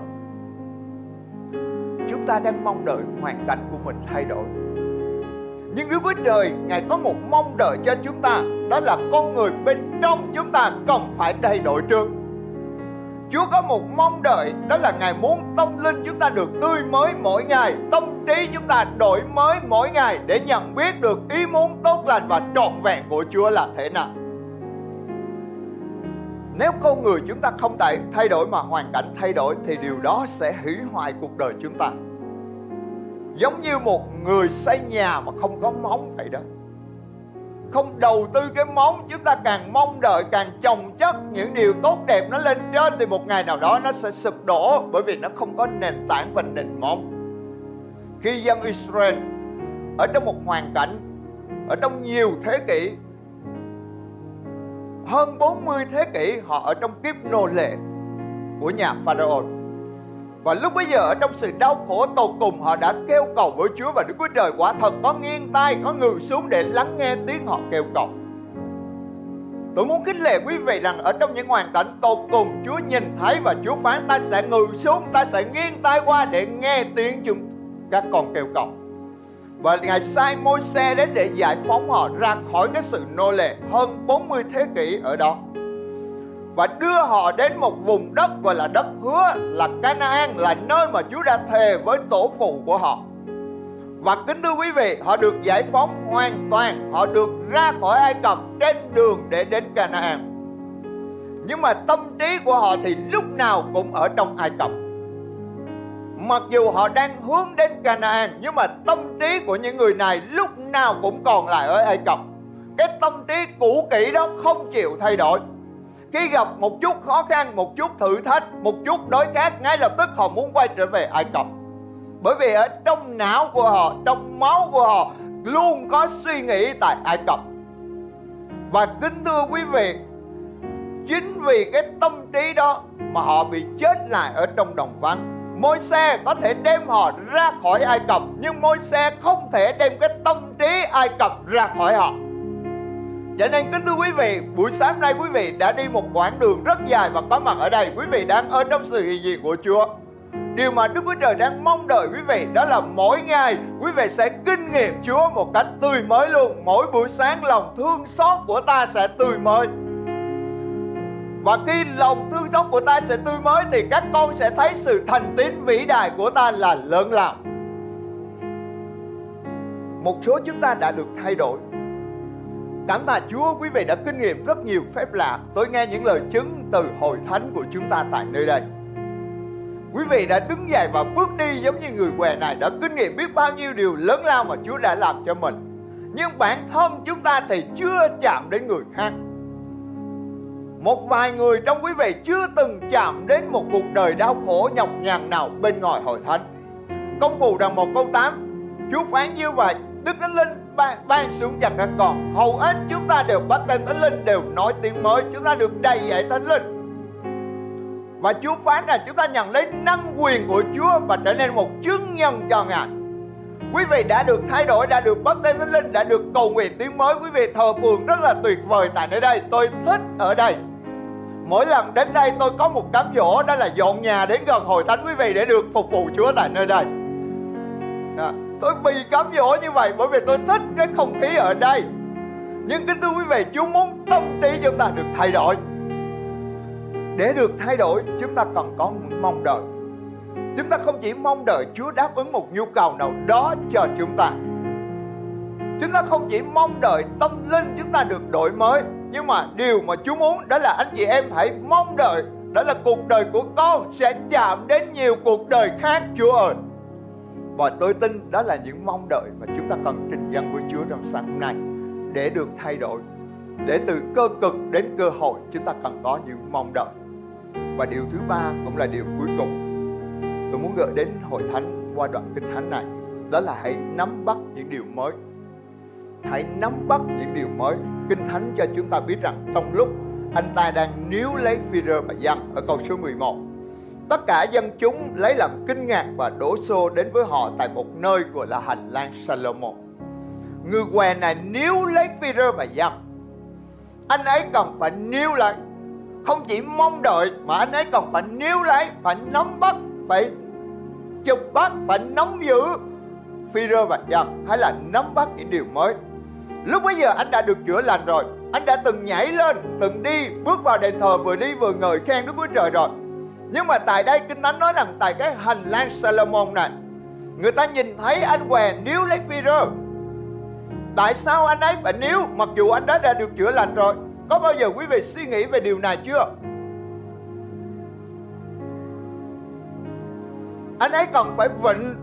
Chúng 2.11 2.27
ta 2.27 2.39
đang 2.39 2.65
mong 2.65 2.85
đợi 2.85 3.03
hoàn 3.21 3.45
cảnh 3.47 3.69
của 3.73 3.79
mình 3.85 3.97
thay 4.07 4.25
đổi. 4.25 4.45
Nhưng 5.75 5.89
Đức 5.89 5.99
Chúa 6.03 6.13
Trời, 6.25 6.53
Ngài 6.67 6.83
có 6.89 6.97
một 6.97 7.15
mong 7.31 7.57
đợi 7.57 7.79
cho 7.85 7.95
chúng 8.03 8.21
ta, 8.23 8.43
Đó 8.71 8.81
là 8.81 8.97
con 9.13 9.35
người 9.35 9.51
bên 9.65 9.99
trong 10.03 10.33
chúng 10.35 10.53
ta 10.53 10.73
cần 10.87 11.15
phải 11.19 11.35
thay 11.43 11.59
đổi 11.59 11.83
trước. 11.89 12.09
Chúa 13.33 13.47
có 13.51 13.63
một 13.63 13.83
mong 13.97 14.23
đợi, 14.23 14.53
Đó 14.69 14.77
là 14.77 14.93
Ngài 15.01 15.15
muốn 15.15 15.55
tâm 15.57 15.79
linh 15.79 16.03
chúng 16.07 16.19
ta 16.19 16.31
được 16.31 16.49
tươi 16.63 16.83
mới 16.83 17.13
mỗi 17.23 17.45
ngày, 17.45 17.75
Tâm 17.91 18.05
trí 18.27 18.49
chúng 18.55 18.67
ta 18.69 18.85
đổi 18.99 19.23
mới 19.23 19.57
mỗi 19.69 19.91
ngày 19.91 20.19
Để 20.27 20.41
nhận 20.41 20.75
biết 20.75 21.01
được 21.01 21.19
ý 21.31 21.47
muốn 21.47 21.81
tốt 21.85 22.05
lành 22.07 22.29
và 22.29 22.41
trọn 22.55 22.83
vẹn 22.83 23.05
của 23.09 23.25
Chúa 23.31 23.51
là 23.51 23.69
thế 23.77 23.91
nào. 23.91 24.09
Nếu 26.59 26.71
con 26.83 27.03
người 27.03 27.21
chúng 27.29 27.41
ta 27.41 27.51
không 27.59 27.77
thay 28.13 28.29
đổi 28.29 28.47
mà 28.47 28.59
hoàn 28.59 28.93
cảnh 28.93 29.15
thay 29.17 29.33
đổi 29.33 29.57
thì 29.67 29.77
điều 29.77 29.99
đó 29.99 30.25
sẽ 30.29 30.55
hủy 30.63 30.77
hoại 30.93 31.15
cuộc 31.21 31.37
đời 31.37 31.53
chúng 31.63 31.79
ta. 31.79 31.91
Giống 33.37 33.61
như 33.61 33.79
một 33.79 34.03
người 34.25 34.49
xây 34.49 34.79
nhà 34.89 35.21
mà 35.21 35.33
không 35.41 35.63
có 35.63 35.73
móng 35.83 36.15
vậy 36.17 36.29
đó 36.29 36.41
không 37.73 38.01
đầu 38.01 38.29
tư 38.35 38.41
cái 38.55 38.65
móng 38.65 39.07
chúng 39.09 39.25
ta 39.25 39.35
càng 39.45 39.73
mong 39.73 40.01
đợi, 40.01 40.25
càng 40.33 40.51
chồng 40.63 40.97
chất 40.99 41.17
những 41.33 41.55
điều 41.55 41.73
tốt 41.83 41.99
đẹp 42.07 42.29
nó 42.31 42.39
lên 42.39 42.59
trên, 42.73 42.93
thì 42.99 43.07
một 43.07 43.27
ngày 43.27 43.45
nào 43.45 43.57
đó 43.57 43.81
nó 43.85 43.93
sẽ 43.93 44.11
sụp 44.11 44.45
đổ, 44.45 44.83
bởi 44.93 45.03
vì 45.03 45.17
nó 45.17 45.29
không 45.35 45.57
có 45.57 45.67
nền 45.67 46.07
tảng 46.09 46.35
và 46.35 46.43
nền 46.43 46.81
móng. 46.81 47.13
Khi 48.21 48.41
dân 48.41 48.63
Israel 48.63 49.15
ở 49.99 50.07
trong 50.07 50.25
một 50.25 50.35
hoàn 50.45 50.73
cảnh, 50.75 50.99
ở 51.69 51.77
trong 51.77 52.03
nhiều 52.03 52.31
thế 52.45 52.59
kỷ, 52.69 52.93
hơn 55.07 55.39
40 55.39 55.85
thế 55.91 56.05
kỷ, 56.15 56.41
họ 56.47 56.63
ở 56.67 56.75
trong 56.75 56.91
kiếp 57.03 57.15
nô 57.25 57.47
lệ 57.47 57.77
của 58.61 58.71
nhà 58.71 58.95
Pharaoh 59.05 59.45
và 60.43 60.55
lúc 60.55 60.75
bấy 60.75 60.87
giờ 60.87 60.99
ở 60.99 61.15
trong 61.21 61.31
sự 61.37 61.51
đau 61.59 61.85
khổ 61.89 62.07
tột 62.07 62.31
cùng 62.41 62.63
họ 62.63 62.77
đã 62.77 62.95
kêu 63.09 63.27
cầu 63.37 63.51
với 63.51 63.69
Chúa 63.77 63.93
và 63.93 64.05
Đức 64.09 64.15
Chúa 64.19 64.29
Trời 64.35 64.53
quả 64.57 64.73
thật 64.81 64.95
có 65.03 65.13
nghiêng 65.13 65.49
tay, 65.53 65.77
có 65.85 65.93
ngừng 65.93 66.21
xuống 66.21 66.49
để 66.49 66.63
lắng 66.63 66.97
nghe 66.99 67.17
tiếng 67.27 67.47
họ 67.47 67.61
kêu 67.71 67.85
cầu. 67.95 68.09
Tôi 69.77 69.87
muốn 69.87 70.05
khích 70.05 70.21
lệ 70.21 70.39
quý 70.47 70.59
vị 70.59 70.81
rằng 70.81 70.99
ở 70.99 71.13
trong 71.13 71.35
những 71.35 71.49
hoàn 71.49 71.67
cảnh 71.75 71.99
tột 72.01 72.19
cùng 72.33 72.63
Chúa 72.67 72.79
nhìn 72.89 73.17
thấy 73.21 73.39
và 73.45 73.55
Chúa 73.65 73.77
phán 73.77 74.09
ta 74.09 74.19
sẽ 74.23 74.43
ngừ 74.43 74.67
xuống, 74.75 75.05
ta 75.13 75.25
sẽ 75.25 75.45
nghiêng 75.45 75.83
tay 75.83 76.01
qua 76.05 76.25
để 76.25 76.47
nghe 76.47 76.85
tiếng 76.97 77.23
chúng 77.25 77.39
các 77.91 78.05
con 78.13 78.35
kêu 78.35 78.47
cầu. 78.55 78.69
Và 79.63 79.77
Ngài 79.77 80.01
sai 80.01 80.37
môi 80.37 80.61
xe 80.61 80.95
đến 80.95 81.11
để 81.15 81.31
giải 81.35 81.57
phóng 81.67 81.91
họ 81.91 82.09
ra 82.19 82.37
khỏi 82.53 82.69
cái 82.75 82.83
sự 82.83 83.05
nô 83.15 83.33
lệ 83.33 83.57
hơn 83.73 84.07
40 84.07 84.45
thế 84.55 84.67
kỷ 84.75 85.01
ở 85.05 85.17
đó. 85.17 85.39
Và 86.57 86.67
đưa 86.67 87.03
họ 87.03 87.33
đến 87.33 87.57
một 87.57 87.73
vùng 87.85 88.15
đất 88.15 88.31
gọi 88.43 88.55
là 88.55 88.69
đất 88.69 88.87
hứa 89.03 89.35
là 89.37 89.69
Canaan 89.83 90.37
là 90.37 90.55
nơi 90.69 90.87
mà 90.93 91.03
Chúa 91.11 91.23
đã 91.23 91.39
thề 91.51 91.79
với 91.85 91.99
tổ 92.11 92.33
phụ 92.39 92.63
của 92.67 92.79
họ. 92.79 92.99
Và 94.01 94.17
kính 94.27 94.43
thưa 94.43 94.55
quý 94.55 94.71
vị, 94.71 94.99
họ 95.05 95.17
được 95.17 95.35
giải 95.43 95.65
phóng 95.73 96.07
hoàn 96.11 96.49
toàn, 96.51 96.93
họ 96.93 97.07
được 97.07 97.29
ra 97.51 97.73
khỏi 97.81 97.99
Ai 97.99 98.15
Cập 98.15 98.39
trên 98.61 98.77
đường 98.95 99.27
để 99.29 99.45
đến 99.45 99.65
Canaan. 99.75 100.27
Nhưng 101.47 101.63
mà 101.63 101.73
tâm 101.73 102.17
trí 102.19 102.39
của 102.45 102.59
họ 102.59 102.77
thì 102.85 102.97
lúc 103.13 103.25
nào 103.25 103.65
cũng 103.75 103.95
ở 103.95 104.09
trong 104.09 104.37
Ai 104.37 104.51
Cập. 104.59 104.71
Mặc 106.17 106.43
dù 106.51 106.71
họ 106.71 106.89
đang 106.89 107.23
hướng 107.23 107.57
đến 107.57 107.71
Canaan 107.85 108.31
nhưng 108.41 108.55
mà 108.55 108.67
tâm 108.67 108.99
trí 109.21 109.39
của 109.47 109.57
những 109.57 109.77
người 109.77 109.95
này 109.95 110.21
lúc 110.31 110.59
nào 110.59 110.95
cũng 111.03 111.25
còn 111.25 111.49
lại 111.49 111.69
ở 111.69 111.83
Ai 111.85 111.99
Cập. 112.07 112.19
Cái 112.79 112.89
tâm 113.01 113.25
trí 113.29 113.35
cũ 113.59 113.89
kỹ 113.91 114.11
đó 114.11 114.29
không 114.43 114.71
chịu 114.73 114.97
thay 115.01 115.17
đổi. 115.17 115.41
Khi 116.13 116.29
gặp 116.29 116.49
một 116.59 116.81
chút 116.81 116.97
khó 117.07 117.23
khăn, 117.23 117.57
một 117.57 117.77
chút 117.77 117.91
thử 118.01 118.21
thách, 118.21 118.55
một 118.55 118.75
chút 118.87 119.09
đối 119.09 119.27
khác, 119.35 119.53
ngay 119.63 119.79
lập 119.79 119.93
tức 119.99 120.11
họ 120.17 120.29
muốn 120.29 120.51
quay 120.53 120.69
trở 120.77 120.87
về 120.87 121.05
Ai 121.05 121.25
Cập. 121.25 121.47
Bởi 122.23 122.35
vì 122.41 122.53
ở 122.53 122.69
trong 122.85 123.17
não 123.19 123.51
của 123.53 123.71
họ, 123.71 123.95
trong 124.07 124.41
máu 124.41 124.69
của 124.73 124.87
họ 124.87 125.11
luôn 125.45 125.89
có 125.89 126.07
suy 126.25 126.43
nghĩ 126.43 126.73
tại 126.81 126.97
Ai 127.05 127.19
Cập. 127.27 127.41
Và 128.73 128.87
kính 129.03 129.25
thưa 129.25 129.47
quý 129.51 129.61
vị, 129.73 129.95
chính 131.09 131.43
vì 131.47 131.71
cái 131.73 131.83
tâm 132.01 132.27
trí 132.33 132.53
đó 132.55 132.83
mà 133.13 133.21
họ 133.21 133.45
bị 133.45 133.65
chết 133.79 133.95
lại 134.09 134.33
ở 134.35 134.47
trong 134.57 134.77
đồng 134.77 135.01
vắng 135.01 135.41
môi 135.61 135.81
xe 135.81 136.19
có 136.25 136.35
thể 136.35 136.55
đem 136.55 136.89
họ 136.89 137.13
ra 137.33 137.53
khỏi 137.63 137.83
Ai 137.83 138.01
Cập 138.09 138.23
nhưng 138.39 138.61
môi 138.61 138.79
xe 138.79 139.13
không 139.21 139.49
thể 139.53 139.73
đem 139.79 139.93
cái 140.01 140.09
tâm 140.25 140.55
trí 140.59 140.83
Ai 140.93 141.09
Cập 141.19 141.47
ra 141.47 141.69
khỏi 141.79 141.95
họ. 141.95 142.13
Cho 143.41 143.49
nên 143.49 143.67
kính 143.73 143.83
thưa 143.87 143.95
quý 143.95 144.09
vị, 144.19 144.41
buổi 144.57 144.71
sáng 144.71 145.01
nay 145.01 145.15
quý 145.19 145.29
vị 145.33 145.53
đã 145.59 145.73
đi 145.73 145.89
một 145.89 146.05
quãng 146.13 146.39
đường 146.39 146.65
rất 146.65 146.79
dài 146.87 147.11
và 147.11 147.23
có 147.31 147.39
mặt 147.39 147.57
ở 147.61 147.71
đây. 147.71 147.93
Quý 147.97 148.07
vị 148.11 148.25
đang 148.25 148.51
ở 148.51 148.65
trong 148.65 148.85
sự 148.85 149.03
hiện 149.03 149.23
diện 149.23 149.41
của 149.43 149.57
Chúa. 149.65 149.87
Điều 150.55 150.71
mà 150.71 150.89
Đức 150.89 151.01
Chúa 151.05 151.15
Trời 151.21 151.35
đang 151.35 151.65
mong 151.65 151.87
đợi 151.87 152.09
quý 152.13 152.19
vị 152.29 152.47
đó 152.53 152.65
là 152.65 152.81
mỗi 152.81 153.23
ngày 153.23 153.57
quý 153.81 153.91
vị 153.97 154.09
sẽ 154.09 154.29
kinh 154.29 154.73
nghiệm 154.73 155.03
Chúa 155.03 155.31
một 155.31 155.51
cách 155.55 155.67
tươi 155.81 156.03
mới 156.03 156.31
luôn. 156.31 156.65
Mỗi 156.65 156.87
buổi 156.93 157.09
sáng 157.09 157.45
lòng 157.45 157.75
thương 157.77 158.07
xót 158.07 158.39
của 158.47 158.61
ta 158.61 158.87
sẽ 158.87 159.09
tươi 159.09 159.39
mới. 159.39 159.67
Và 161.45 161.59
khi 161.67 161.85
lòng 161.99 162.31
thương 162.33 162.53
xót 162.53 162.67
của 162.71 162.81
ta 162.81 163.01
sẽ 163.05 163.17
tươi 163.17 163.39
mới 163.45 163.65
thì 163.73 163.87
các 163.91 164.05
con 164.13 164.37
sẽ 164.37 164.51
thấy 164.51 164.71
sự 164.75 165.05
thành 165.07 165.35
tín 165.37 165.65
vĩ 165.65 165.87
đại 165.87 166.11
của 166.17 166.31
ta 166.31 166.51
là 166.51 166.75
lớn 166.75 167.13
lao. 167.13 167.35
Một 170.05 170.17
số 170.23 170.39
chúng 170.45 170.61
ta 170.61 170.75
đã 170.75 170.93
được 170.93 171.07
thay 171.23 171.35
đổi. 171.35 171.59
Cảm 172.89 173.01
tạ 173.07 173.21
Chúa, 173.29 173.55
quý 173.61 173.69
vị 173.75 173.85
đã 173.85 173.95
kinh 173.95 174.21
nghiệm 174.21 174.45
rất 174.45 174.59
nhiều 174.65 174.83
phép 174.95 175.13
lạ. 175.13 175.39
Tôi 175.55 175.69
nghe 175.69 175.87
những 175.87 176.05
lời 176.05 176.21
chứng 176.31 176.69
từ 176.73 176.85
hội 177.01 177.19
thánh 177.29 177.53
của 177.55 177.65
chúng 177.71 177.91
ta 177.91 178.05
tại 178.13 178.25
nơi 178.31 178.47
đây. 178.47 178.63
Quý 179.93 180.05
vị 180.11 180.27
đã 180.27 180.41
đứng 180.49 180.71
dậy 180.71 180.89
và 180.93 181.05
bước 181.17 181.29
đi 181.39 181.61
giống 181.61 181.81
như 181.81 181.87
người 181.93 182.11
què 182.19 182.37
này, 182.37 182.57
đã 182.61 182.71
kinh 182.83 182.95
nghiệm 182.95 183.17
biết 183.17 183.35
bao 183.35 183.53
nhiêu 183.57 183.73
điều 183.73 183.97
lớn 183.97 184.25
lao 184.25 184.45
mà 184.45 184.57
Chúa 184.65 184.79
đã 184.79 184.95
làm 184.95 185.23
cho 185.27 185.35
mình. 185.35 185.55
Nhưng 186.15 186.39
bản 186.39 186.59
thân 186.73 186.93
chúng 187.07 187.21
ta 187.21 187.41
thì 187.49 187.65
chưa 187.77 188.09
chạm 188.23 188.51
đến 188.51 188.67
người 188.67 188.83
khác 188.95 189.13
một 190.81 191.09
vài 191.09 191.33
người 191.33 191.61
trong 191.67 191.85
quý 191.85 191.93
vị 191.99 192.15
chưa 192.25 192.47
từng 192.57 192.81
chạm 192.91 193.27
đến 193.27 193.45
một 193.53 193.65
cuộc 193.73 193.83
đời 193.95 194.15
đau 194.15 194.37
khổ, 194.47 194.71
nhọc 194.75 194.89
nhằn 195.01 195.31
nào 195.31 195.49
bên 195.61 195.81
ngoài 195.81 196.03
hội 196.03 196.21
thánh. 196.27 196.41
Công 197.21 197.39
vụ 197.39 197.59
rằng 197.59 197.75
một 197.75 197.89
câu 197.95 198.09
8 198.13 198.47
Chúa 198.93 199.05
phán 199.13 199.35
như 199.35 199.51
vậy, 199.51 199.75
Đức 200.05 200.17
Thánh 200.21 200.35
Linh 200.35 200.49
ban, 200.77 200.99
ban 201.09 201.33
xuống 201.33 201.59
cho 201.61 201.69
các 201.79 201.89
con 201.99 202.35
Hầu 202.35 202.57
hết 202.57 202.77
chúng 202.91 203.09
ta 203.09 203.23
đều 203.23 203.41
bắt 203.41 203.61
tên 203.69 203.87
Thánh 203.87 204.01
Linh 204.01 204.25
Đều 204.25 204.43
nói 204.43 204.73
tiếng 204.83 205.03
mới 205.03 205.23
Chúng 205.35 205.45
ta 205.45 205.55
được 205.55 205.81
đầy 205.81 206.01
dạy 206.07 206.25
Thánh 206.31 206.47
Linh 206.47 206.63
Và 208.21 208.33
Chúa 208.43 208.55
phán 208.65 208.85
là 208.87 209.05
chúng 209.07 209.17
ta 209.17 209.27
nhận 209.27 209.51
lấy 209.51 209.67
năng 209.73 210.15
quyền 210.17 210.49
của 210.49 210.63
Chúa 210.77 211.01
Và 211.09 211.17
trở 211.25 211.35
nên 211.35 211.55
một 211.55 211.69
chứng 211.83 212.15
nhân 212.15 212.47
cho 212.51 212.65
Ngài 212.65 212.89
Quý 213.75 213.85
vị 213.91 214.03
đã 214.09 214.23
được 214.23 214.41
thay 214.49 214.67
đổi, 214.67 214.87
đã 214.87 215.01
được 215.01 215.25
bắt 215.25 215.37
tên 215.43 215.59
Thánh 215.59 215.73
Linh, 215.73 215.93
đã 215.93 216.05
được 216.05 216.23
cầu 216.35 216.51
nguyện 216.51 216.73
tiếng 216.79 216.99
mới. 216.99 217.15
Quý 217.15 217.31
vị 217.31 217.47
thờ 217.55 217.73
phượng 217.83 218.07
rất 218.07 218.21
là 218.21 218.35
tuyệt 218.43 218.59
vời 218.69 218.91
tại 218.95 219.09
nơi 219.11 219.21
đây. 219.21 219.41
Tôi 219.51 219.69
thích 219.87 220.01
ở 220.19 220.35
đây 220.35 220.55
mỗi 221.51 221.67
lần 221.67 221.95
đến 221.95 222.09
đây 222.13 222.33
tôi 222.39 222.51
có 222.59 222.69
một 222.69 222.93
cám 222.93 223.07
dỗ 223.17 223.43
đó 223.43 223.55
là 223.55 223.67
dọn 223.67 224.03
nhà 224.03 224.27
đến 224.27 224.41
gần 224.47 224.65
hội 224.65 224.85
thánh 224.89 225.07
quý 225.07 225.15
vị 225.15 225.35
để 225.35 225.45
được 225.45 225.67
phục 225.75 225.91
vụ 225.91 226.09
Chúa 226.17 226.33
tại 226.37 226.49
nơi 226.49 226.67
đây 226.67 226.85
Đó 228.17 228.33
tôi 228.61 228.75
bị 228.75 228.93
cám 229.11 229.27
dỗ 229.37 229.57
như 229.63 229.71
vậy 229.71 229.93
bởi 229.99 230.09
vì 230.13 230.19
tôi 230.27 230.39
thích 230.47 230.63
cái 230.77 230.87
không 230.97 231.21
khí 231.21 231.37
ở 231.37 231.55
đây. 231.55 231.85
Nhưng 232.67 232.87
kính 232.87 233.01
thưa 233.03 233.09
quý 233.09 233.25
vị, 233.31 233.45
Chúa 233.55 233.67
muốn 233.67 234.05
tâm 234.11 234.41
trí 234.43 234.49
chúng 234.65 234.79
ta 234.79 234.91
được 234.97 235.07
thay 235.17 235.33
đổi. 235.33 235.57
Để 237.17 237.33
được 237.37 237.51
thay 237.59 237.77
đổi, 237.77 238.03
chúng 238.21 238.35
ta 238.35 238.45
cần 238.55 238.75
có 238.79 238.93
mong 239.21 239.45
đợi. 239.45 239.61
Chúng 240.57 240.69
ta 240.71 240.79
không 240.85 240.99
chỉ 241.03 241.15
mong 241.15 241.45
đợi 241.45 241.67
Chúa 241.75 241.91
đáp 241.91 242.15
ứng 242.15 242.33
một 242.33 242.53
nhu 242.53 242.65
cầu 242.65 242.97
nào 242.99 243.13
đó 243.27 243.55
cho 243.73 243.87
chúng 243.99 244.17
ta. 244.17 244.31
Chúng 245.81 245.93
ta 245.93 246.03
không 246.03 246.29
chỉ 246.31 246.43
mong 246.43 246.81
đợi 246.81 247.05
tâm 247.21 247.51
linh 247.51 247.75
chúng 247.79 247.93
ta 247.93 248.05
được 248.05 248.31
đổi 248.31 248.51
mới, 248.53 248.83
nhưng 249.11 249.27
mà 249.27 249.47
điều 249.55 249.81
mà 249.81 249.95
Chúa 250.05 250.15
muốn 250.15 250.49
đó 250.49 250.59
là 250.59 250.75
anh 250.79 250.87
chị 250.97 251.05
em 251.05 251.25
phải 251.31 251.53
mong 251.69 251.97
đợi 251.97 252.23
đó 252.53 252.63
là 252.63 252.75
cuộc 252.85 253.09
đời 253.09 253.25
của 253.33 253.45
con 253.57 253.93
sẽ 253.93 254.13
chạm 254.31 254.67
đến 254.67 254.93
nhiều 254.93 255.15
cuộc 255.25 255.49
đời 255.49 255.71
khác, 255.81 256.03
Chúa 256.17 256.33
ơi 256.33 256.55
và 257.57 257.71
tôi 257.81 257.95
tin 257.95 258.31
đó 258.31 258.43
là 258.43 258.57
những 258.65 258.85
mong 258.85 259.07
đợi 259.09 259.31
mà 259.41 259.47
chúng 259.57 259.69
ta 259.69 259.77
cần 259.85 260.09
trình 260.11 260.31
dân 260.31 260.53
với 260.53 260.63
Chúa 260.71 260.85
trong 260.89 261.07
sáng 261.07 261.27
hôm 261.27 261.41
nay 261.41 261.55
để 262.13 262.31
được 262.31 262.49
thay 262.59 262.77
đổi, 262.77 263.01
để 263.67 263.81
từ 263.87 264.03
cơ 264.15 264.29
cực 264.41 264.55
đến 264.71 264.95
cơ 264.99 265.11
hội 265.11 265.41
chúng 265.53 265.65
ta 265.65 265.75
cần 265.83 266.01
có 266.05 266.19
những 266.27 266.53
mong 266.53 266.73
đợi. 266.75 266.89
Và 267.77 267.87
điều 267.87 268.05
thứ 268.13 268.19
ba 268.29 268.53
cũng 268.65 268.77
là 268.77 268.87
điều 268.87 269.05
cuối 269.19 269.29
cùng 269.39 269.67
tôi 270.51 270.61
muốn 270.61 270.75
gợi 270.77 270.91
đến 270.95 271.09
hội 271.31 271.43
thánh 271.53 271.93
qua 271.97 272.09
đoạn 272.13 272.33
kinh 272.35 272.45
thánh 272.55 272.71
này, 272.71 272.85
đó 273.31 273.41
là 273.41 273.61
hãy 273.63 273.77
nắm 273.77 274.25
bắt 274.25 274.37
những 274.55 274.71
điều 274.71 274.85
mới. 274.95 275.13
Hãy 276.23 276.45
nắm 276.61 276.73
bắt 276.89 277.01
những 277.07 277.35
điều 277.35 277.49
mới. 277.49 277.77
Kinh 278.09 278.29
Thánh 278.29 278.55
cho 278.57 278.67
chúng 278.77 278.89
ta 278.91 279.01
biết 279.01 279.23
rằng 279.23 279.47
trong 279.55 279.75
lúc 279.75 279.89
anh 280.35 280.45
ta 280.55 280.73
đang 280.75 281.11
níu 281.11 281.37
lấy 281.37 281.59
phi 281.73 281.81
và 281.81 282.15
Giăng 282.19 282.55
ở 282.55 282.63
câu 282.67 282.79
số 282.89 282.97
11 282.97 283.37
Tất 284.11 284.27
cả 284.27 284.43
dân 284.43 284.71
chúng 284.79 285.13
lấy 285.17 285.35
làm 285.35 285.51
kinh 285.69 285.87
ngạc 285.87 286.07
và 286.17 286.31
đổ 286.31 286.57
xô 286.69 286.91
đến 286.91 287.11
với 287.13 287.25
họ 287.25 287.51
tại 287.59 287.69
một 287.75 287.87
nơi 287.95 288.21
gọi 288.33 288.47
là 288.47 288.61
hành 288.61 288.91
lang 288.91 289.13
Salomon. 289.27 289.75
Người 290.71 290.83
què 290.93 291.15
này 291.15 291.37
níu 291.45 291.87
lấy 291.87 292.09
Phi-rơ 292.21 292.53
và 292.53 292.65
dân. 292.65 292.93
Anh 294.09 294.25
ấy 294.25 294.43
cần 294.53 294.77
phải 294.81 294.91
níu 294.91 295.35
lại. 295.35 295.55
Không 296.27 296.45
chỉ 296.49 296.61
mong 296.61 297.03
đợi 297.03 297.31
mà 297.45 297.59
anh 297.59 297.73
ấy 297.73 297.85
còn 297.93 298.13
phải 298.13 298.23
níu 298.23 298.63
lấy, 298.63 298.87
phải 299.03 299.17
nắm 299.33 299.61
bắt, 299.61 299.77
phải 300.09 300.31
chụp 301.25 301.39
bắt, 301.53 301.73
phải 301.89 301.99
nắm 301.99 302.29
giữ 302.47 302.61
Phi-rơ 303.55 303.87
và 303.87 303.99
dân 304.09 304.45
hay 304.49 304.59
là 304.59 304.73
nắm 304.93 305.15
bắt 305.15 305.29
những 305.37 305.51
điều 305.51 305.65
mới 305.73 305.95
Lúc 306.65 306.83
bấy 306.83 306.95
giờ 306.95 307.15
anh 307.17 307.31
đã 307.31 307.43
được 307.43 307.59
chữa 307.67 307.81
lành 307.81 308.07
rồi 308.07 308.25
Anh 308.53 308.65
đã 308.65 308.77
từng 308.77 309.05
nhảy 309.05 309.27
lên, 309.27 309.57
từng 309.81 310.03
đi 310.03 310.29
Bước 310.45 310.65
vào 310.65 310.79
đền 310.79 311.01
thờ 311.01 311.19
vừa 311.19 311.37
đi 311.37 311.55
vừa 311.55 311.73
ngợi 311.73 311.99
khen 312.07 312.27
Đức 312.27 312.33
Chúa 312.37 312.47
Trời 312.55 312.71
rồi 312.71 312.89
nhưng 313.53 313.67
mà 313.67 313.79
tại 313.79 314.03
đây 314.03 314.21
Kinh 314.29 314.43
Thánh 314.43 314.59
nói 314.59 314.73
rằng 314.73 314.97
Tại 314.99 315.15
cái 315.15 315.35
hành 315.35 315.59
lang 315.65 315.91
Salomon 315.91 316.55
này 316.55 316.71
Người 317.39 317.53
ta 317.53 317.67
nhìn 317.67 317.97
thấy 317.99 318.23
anh 318.23 318.49
què 318.49 318.73
níu 318.85 319.05
lấy 319.05 319.19
phi 319.29 319.37
rơ 319.45 319.67
Tại 320.97 321.15
sao 321.15 321.47
anh 321.47 321.61
ấy 321.61 321.75
phải 321.83 321.93
níu 321.93 322.27
Mặc 322.27 322.49
dù 322.57 322.71
anh 322.71 322.87
đã, 322.87 322.99
đã 322.99 323.15
được 323.15 323.31
chữa 323.39 323.51
lành 323.51 323.75
rồi 323.75 323.95
Có 324.29 324.39
bao 324.39 324.55
giờ 324.55 324.71
quý 324.77 324.87
vị 324.87 325.03
suy 325.03 325.27
nghĩ 325.27 325.45
về 325.45 325.61
điều 325.61 325.79
này 325.79 325.97
chưa 326.05 326.27
Anh 330.79 330.93
ấy 330.93 331.07
còn 331.13 331.37
phải 331.37 331.49
vịnh 331.63 331.95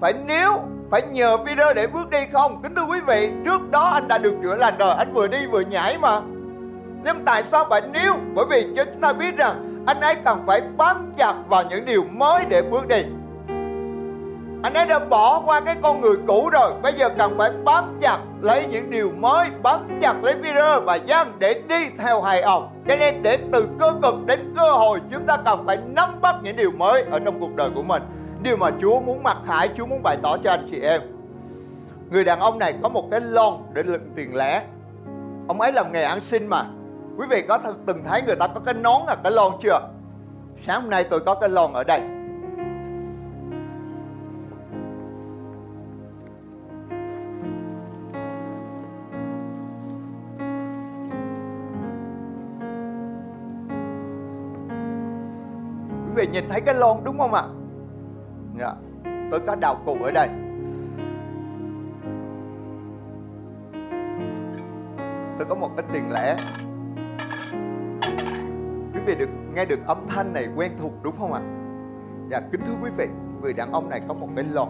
Phải 0.00 0.12
níu 0.12 0.52
phải 0.90 1.02
nhờ 1.02 1.36
Peter 1.46 1.76
để 1.76 1.86
bước 1.86 2.10
đi 2.10 2.18
không? 2.32 2.62
Kính 2.62 2.74
thưa 2.74 2.84
quý 2.84 3.00
vị, 3.06 3.30
trước 3.44 3.70
đó 3.70 3.84
anh 3.84 4.08
đã 4.08 4.18
được 4.18 4.34
chữa 4.42 4.56
lành 4.56 4.78
rồi, 4.78 4.94
anh 4.94 5.12
vừa 5.12 5.26
đi 5.26 5.46
vừa 5.46 5.60
nhảy 5.60 5.98
mà. 5.98 6.20
Nhưng 7.04 7.24
tại 7.24 7.42
sao 7.42 7.66
phải 7.70 7.80
níu? 7.80 8.12
Bởi 8.34 8.44
vì 8.50 8.66
chúng 8.76 9.00
ta 9.00 9.12
biết 9.12 9.36
rằng 9.36 9.69
anh 9.86 10.00
ấy 10.00 10.14
cần 10.24 10.38
phải 10.46 10.60
bám 10.76 11.12
chặt 11.16 11.34
vào 11.48 11.62
những 11.70 11.84
điều 11.84 12.04
mới 12.04 12.44
để 12.48 12.62
bước 12.62 12.88
đi. 12.88 13.04
anh 14.62 14.74
ấy 14.74 14.86
đã 14.86 14.98
bỏ 14.98 15.42
qua 15.46 15.60
cái 15.60 15.76
con 15.82 16.00
người 16.00 16.16
cũ 16.26 16.50
rồi, 16.52 16.72
bây 16.82 16.92
giờ 16.92 17.08
cần 17.18 17.34
phải 17.38 17.50
bám 17.64 17.98
chặt 18.00 18.18
lấy 18.40 18.66
những 18.70 18.90
điều 18.90 19.10
mới, 19.10 19.48
bám 19.62 19.98
chặt 20.00 20.14
lấy 20.22 20.34
Peter 20.34 20.82
và 20.84 20.94
Giăng 20.94 21.32
để 21.38 21.62
đi 21.68 21.88
theo 21.98 22.22
hai 22.22 22.40
ông. 22.40 22.68
Cho 22.88 22.96
nên 22.96 23.22
để 23.22 23.38
từ 23.52 23.68
cơ 23.78 23.92
cực 24.02 24.14
đến 24.26 24.54
cơ 24.56 24.72
hội, 24.72 25.00
chúng 25.12 25.26
ta 25.26 25.36
cần 25.44 25.66
phải 25.66 25.78
nắm 25.94 26.20
bắt 26.20 26.36
những 26.42 26.56
điều 26.56 26.70
mới 26.70 27.02
ở 27.10 27.18
trong 27.18 27.40
cuộc 27.40 27.56
đời 27.56 27.70
của 27.74 27.82
mình. 27.82 28.02
Điều 28.42 28.56
mà 28.56 28.70
Chúa 28.80 29.00
muốn 29.00 29.22
mặc 29.22 29.36
khải, 29.46 29.68
Chúa 29.76 29.86
muốn 29.86 30.02
bày 30.02 30.16
tỏ 30.22 30.36
cho 30.44 30.50
anh 30.50 30.66
chị 30.70 30.80
em. 30.80 31.00
Người 32.10 32.24
đàn 32.24 32.40
ông 32.40 32.58
này 32.58 32.74
có 32.82 32.88
một 32.88 33.08
cái 33.10 33.20
lon 33.20 33.54
để 33.72 33.82
đựng 33.82 34.12
tiền 34.16 34.36
lẻ. 34.36 34.62
Ông 35.48 35.60
ấy 35.60 35.72
làm 35.72 35.92
nghề 35.92 36.02
ăn 36.02 36.20
xin 36.20 36.46
mà 36.46 36.64
quý 37.20 37.26
vị 37.30 37.42
có 37.48 37.58
từng 37.86 38.04
thấy 38.04 38.22
người 38.22 38.36
ta 38.36 38.46
có 38.46 38.60
cái 38.60 38.74
nón 38.74 39.02
là 39.06 39.16
cái 39.24 39.32
lon 39.32 39.52
chưa? 39.60 39.88
Sáng 40.62 40.82
hôm 40.82 40.90
nay 40.90 41.04
tôi 41.10 41.20
có 41.20 41.34
cái 41.34 41.48
lon 41.48 41.72
ở 41.72 41.84
đây. 41.84 42.00
Quý 56.06 56.14
vị 56.14 56.26
nhìn 56.32 56.44
thấy 56.48 56.60
cái 56.60 56.74
lon 56.74 56.96
đúng 57.04 57.18
không 57.18 57.34
ạ? 57.34 57.44
Dạ. 58.58 58.74
tôi 59.30 59.40
có 59.46 59.56
đào 59.60 59.82
cụ 59.86 59.96
ở 60.04 60.10
đây. 60.10 60.28
Tôi 65.38 65.46
có 65.48 65.54
một 65.54 65.70
cái 65.76 65.86
tiền 65.92 66.12
lẻ 66.12 66.36
vị 69.10 69.16
được, 69.18 69.30
nghe 69.54 69.64
được 69.64 69.78
âm 69.86 69.98
thanh 70.08 70.32
này 70.32 70.48
quen 70.56 70.72
thuộc, 70.80 70.92
đúng 71.02 71.14
không 71.18 71.32
ạ? 71.32 71.40
Dạ 72.30 72.40
kính 72.52 72.60
thưa 72.66 72.74
quý 72.82 72.90
vị, 72.96 73.06
người 73.42 73.52
đàn 73.52 73.72
ông 73.72 73.88
này 73.88 74.00
có 74.08 74.14
một 74.14 74.28
cái 74.36 74.44
lon 74.52 74.68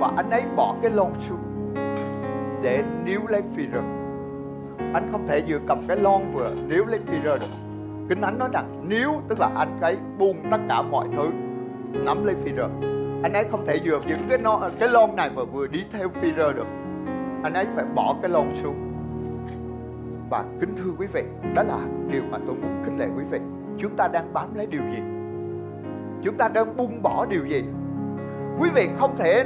và 0.00 0.12
anh 0.16 0.30
ấy 0.30 0.42
bỏ 0.56 0.76
cái 0.82 0.90
lon 0.90 1.12
xuống 1.28 1.74
để 2.62 2.84
níu 3.04 3.20
lấy 3.28 3.42
phi 3.54 3.66
rơ. 3.72 3.80
anh 4.94 5.08
không 5.12 5.26
thể 5.28 5.42
vừa 5.48 5.58
cầm 5.66 5.78
cái 5.88 5.96
lon 5.96 6.22
vừa 6.32 6.50
níu 6.68 6.84
lấy 6.86 7.00
phi 7.06 7.16
rơ 7.24 7.38
được. 7.38 7.46
Kinh 8.08 8.22
thánh 8.22 8.38
nói 8.38 8.48
rằng, 8.52 8.88
níu 8.88 9.10
tức 9.28 9.38
là 9.40 9.50
anh 9.56 9.80
ấy 9.80 9.96
buông 10.18 10.36
tất 10.50 10.58
cả 10.68 10.82
mọi 10.82 11.08
thứ, 11.16 11.30
nắm 12.04 12.24
lấy 12.24 12.34
phi 12.34 12.52
rơ 12.56 12.93
anh 13.24 13.32
ấy 13.32 13.44
không 13.50 13.66
thể 13.66 13.80
vừa 13.84 14.00
giữ 14.06 14.16
cái 14.28 14.38
nó 14.38 14.60
cái 14.78 14.88
lon 14.88 15.16
này 15.16 15.30
mà 15.36 15.42
vừa 15.44 15.66
đi 15.66 15.84
theo 15.92 16.08
phi 16.20 16.32
rơ 16.36 16.52
được. 16.52 16.66
Anh 17.42 17.54
ấy 17.54 17.66
phải 17.76 17.84
bỏ 17.94 18.16
cái 18.22 18.30
lon 18.30 18.46
xuống. 18.62 18.74
Và 20.30 20.44
kính 20.60 20.74
thưa 20.76 20.90
quý 20.98 21.06
vị, 21.12 21.22
đó 21.54 21.62
là 21.62 21.78
điều 22.12 22.22
mà 22.30 22.38
tôi 22.46 22.56
muốn 22.56 22.82
khích 22.84 22.92
lệ 22.98 23.06
quý 23.16 23.24
vị. 23.30 23.38
Chúng 23.78 23.96
ta 23.96 24.08
đang 24.08 24.32
bám 24.32 24.54
lấy 24.54 24.66
điều 24.66 24.80
gì? 24.80 25.02
Chúng 26.22 26.36
ta 26.38 26.48
đang 26.48 26.76
buông 26.76 27.02
bỏ 27.02 27.26
điều 27.26 27.46
gì? 27.46 27.64
Quý 28.58 28.70
vị 28.74 28.88
không 28.98 29.16
thể 29.16 29.44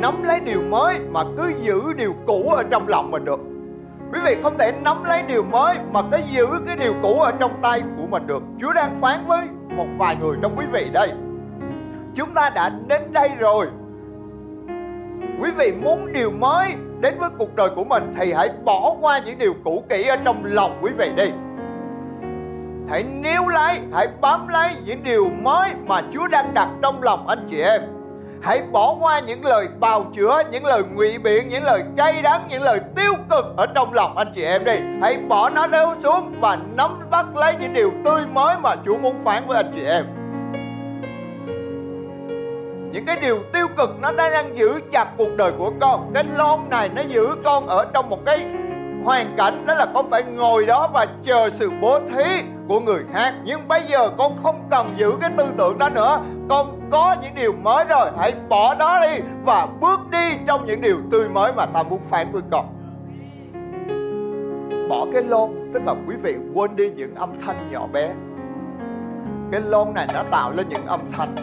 nắm 0.00 0.22
lấy 0.22 0.40
điều 0.40 0.62
mới 0.62 0.98
mà 1.12 1.20
cứ 1.36 1.52
giữ 1.62 1.92
điều 1.96 2.12
cũ 2.26 2.48
ở 2.48 2.62
trong 2.70 2.88
lòng 2.88 3.10
mình 3.10 3.24
được. 3.24 3.40
Quý 4.12 4.20
vị 4.24 4.36
không 4.42 4.58
thể 4.58 4.72
nắm 4.84 5.04
lấy 5.04 5.22
điều 5.22 5.42
mới 5.42 5.76
mà 5.92 6.02
cứ 6.10 6.18
giữ 6.30 6.46
cái 6.66 6.76
điều 6.76 6.94
cũ 7.02 7.20
ở 7.20 7.32
trong 7.32 7.52
tay 7.62 7.82
của 7.96 8.06
mình 8.06 8.26
được. 8.26 8.42
Chúa 8.60 8.72
đang 8.72 9.00
phán 9.00 9.26
với 9.26 9.46
một 9.76 9.86
vài 9.98 10.16
người 10.16 10.36
trong 10.42 10.58
quý 10.58 10.66
vị 10.72 10.90
đây 10.92 11.12
chúng 12.16 12.34
ta 12.34 12.50
đã 12.50 12.70
đến 12.86 13.02
đây 13.12 13.30
rồi. 13.38 13.66
Quý 15.40 15.50
vị 15.50 15.72
muốn 15.82 16.12
điều 16.12 16.30
mới 16.30 16.74
đến 17.00 17.14
với 17.18 17.30
cuộc 17.38 17.56
đời 17.56 17.68
của 17.76 17.84
mình 17.84 18.14
thì 18.18 18.32
hãy 18.32 18.48
bỏ 18.64 18.94
qua 19.00 19.18
những 19.18 19.38
điều 19.38 19.54
cũ 19.64 19.84
kỹ 19.88 20.08
ở 20.08 20.16
trong 20.24 20.44
lòng 20.44 20.78
quý 20.82 20.90
vị 20.98 21.10
đi. 21.16 21.30
Hãy 22.90 23.02
níu 23.02 23.48
lấy, 23.48 23.78
hãy 23.94 24.08
bám 24.20 24.48
lấy 24.48 24.70
những 24.84 25.02
điều 25.02 25.30
mới 25.42 25.70
mà 25.86 26.02
chúa 26.12 26.28
đang 26.28 26.54
đặt 26.54 26.68
trong 26.82 27.02
lòng 27.02 27.28
anh 27.28 27.48
chị 27.50 27.60
em. 27.60 27.82
Hãy 28.42 28.62
bỏ 28.72 28.96
qua 29.00 29.20
những 29.20 29.44
lời 29.44 29.68
bào 29.80 30.04
chữa, 30.14 30.42
những 30.52 30.64
lời 30.64 30.82
ngụy 30.94 31.18
biện, 31.18 31.48
những 31.48 31.64
lời 31.64 31.82
cay 31.96 32.22
đắng, 32.22 32.46
những 32.50 32.62
lời 32.62 32.80
tiêu 32.96 33.12
cực 33.30 33.44
ở 33.56 33.66
trong 33.74 33.92
lòng 33.92 34.16
anh 34.16 34.32
chị 34.34 34.42
em 34.42 34.64
đi. 34.64 34.76
Hãy 35.02 35.16
bỏ 35.28 35.50
nó 35.50 35.66
đâu 35.66 35.94
xuống 36.02 36.34
và 36.40 36.58
nắm 36.76 36.90
bắt 37.10 37.36
lấy 37.36 37.54
những 37.60 37.72
điều 37.72 37.92
tươi 38.04 38.26
mới 38.32 38.56
mà 38.62 38.76
Chúa 38.84 38.98
muốn 38.98 39.24
phán 39.24 39.46
với 39.46 39.56
anh 39.56 39.72
chị 39.74 39.84
em 39.84 40.04
những 42.96 43.04
cái 43.04 43.16
điều 43.20 43.38
tiêu 43.52 43.66
cực 43.76 44.00
nó 44.00 44.12
đang 44.12 44.58
giữ 44.58 44.80
chặt 44.92 45.08
cuộc 45.16 45.36
đời 45.36 45.52
của 45.58 45.72
con. 45.80 46.10
Cái 46.14 46.24
lon 46.36 46.60
này 46.70 46.88
nó 46.88 47.02
giữ 47.02 47.28
con 47.44 47.66
ở 47.66 47.86
trong 47.94 48.10
một 48.10 48.18
cái 48.26 48.46
hoàn 49.04 49.26
cảnh 49.36 49.64
đó 49.66 49.74
là 49.74 49.86
con 49.94 50.10
phải 50.10 50.22
ngồi 50.22 50.66
đó 50.66 50.90
và 50.92 51.06
chờ 51.24 51.50
sự 51.50 51.70
bố 51.80 52.00
thí 52.00 52.42
của 52.68 52.80
người 52.80 53.00
khác. 53.12 53.34
Nhưng 53.44 53.68
bây 53.68 53.82
giờ 53.88 54.10
con 54.18 54.36
không 54.42 54.68
cần 54.70 54.88
giữ 54.96 55.12
cái 55.20 55.30
tư 55.36 55.44
tưởng 55.58 55.78
đó 55.78 55.88
nữa. 55.88 56.20
Con 56.48 56.80
có 56.90 57.16
những 57.22 57.34
điều 57.34 57.52
mới 57.52 57.84
rồi, 57.84 58.10
hãy 58.18 58.32
bỏ 58.48 58.74
đó 58.74 59.00
đi 59.00 59.22
và 59.44 59.68
bước 59.80 60.00
đi 60.10 60.32
trong 60.46 60.66
những 60.66 60.80
điều 60.80 60.96
tươi 61.10 61.28
mới 61.28 61.52
mà 61.52 61.66
ta 61.66 61.82
muốn 61.82 62.00
phán 62.10 62.32
với 62.32 62.42
con. 62.50 62.66
Bỏ 64.88 65.06
cái 65.12 65.22
lon, 65.22 65.50
tức 65.74 65.82
là 65.86 65.94
quý 66.08 66.14
vị 66.22 66.34
quên 66.54 66.76
đi 66.76 66.90
những 66.90 67.14
âm 67.14 67.40
thanh 67.46 67.56
nhỏ 67.72 67.86
bé. 67.92 68.12
Cái 69.52 69.60
lon 69.60 69.94
này 69.94 70.06
nó 70.14 70.22
tạo 70.30 70.50
lên 70.50 70.68
những 70.68 70.86
âm 70.86 71.00
thanh 71.12 71.34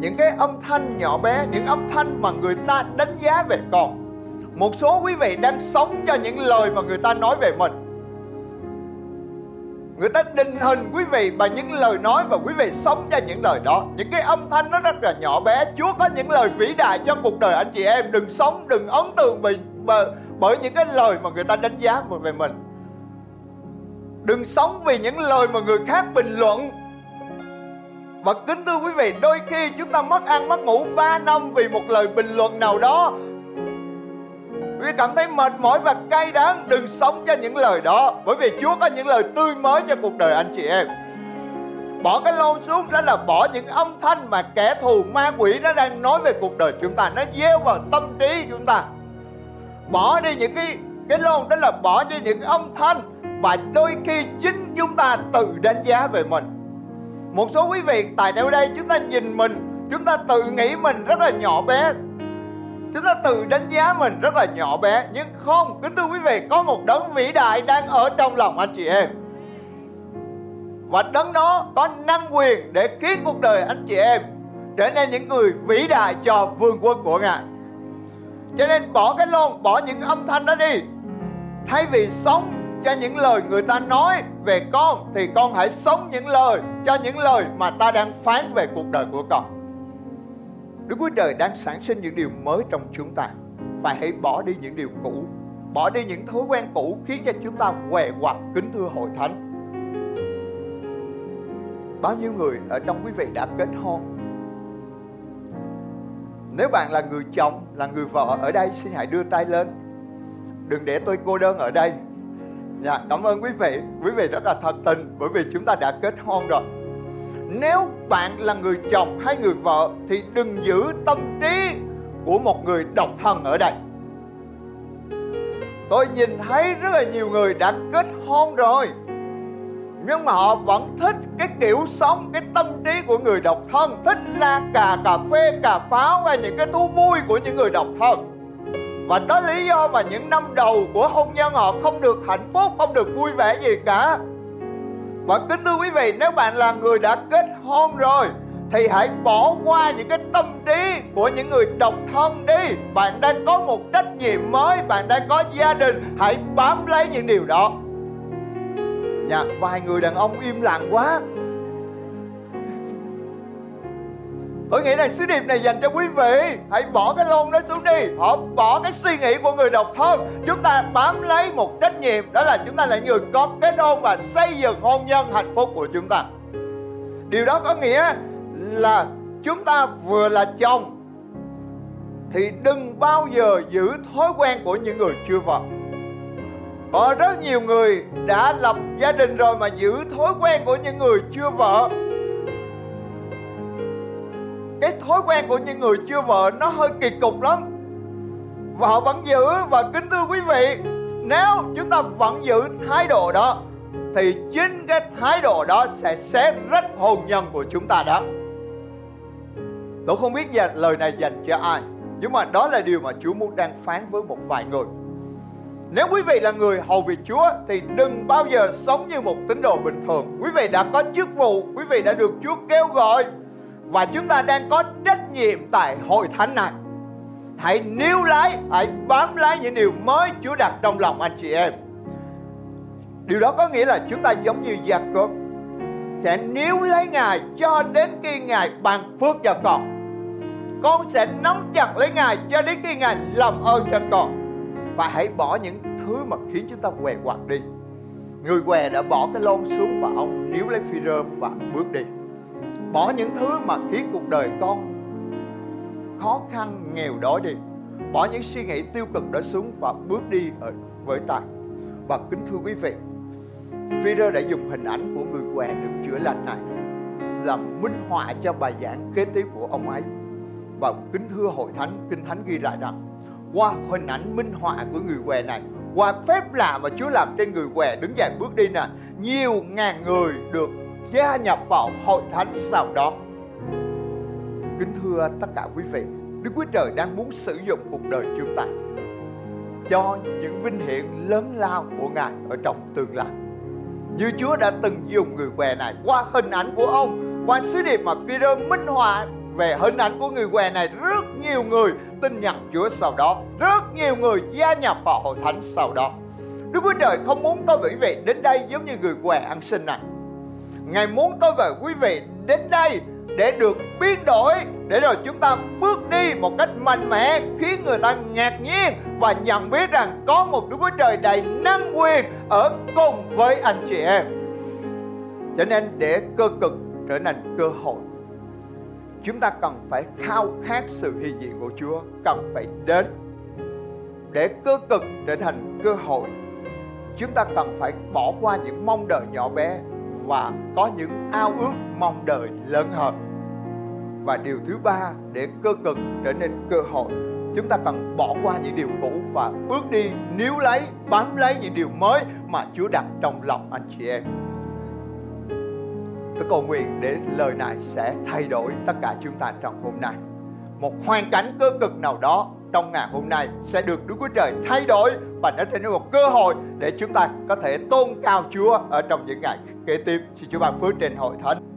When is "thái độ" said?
202.88-203.32, 205.20-205.64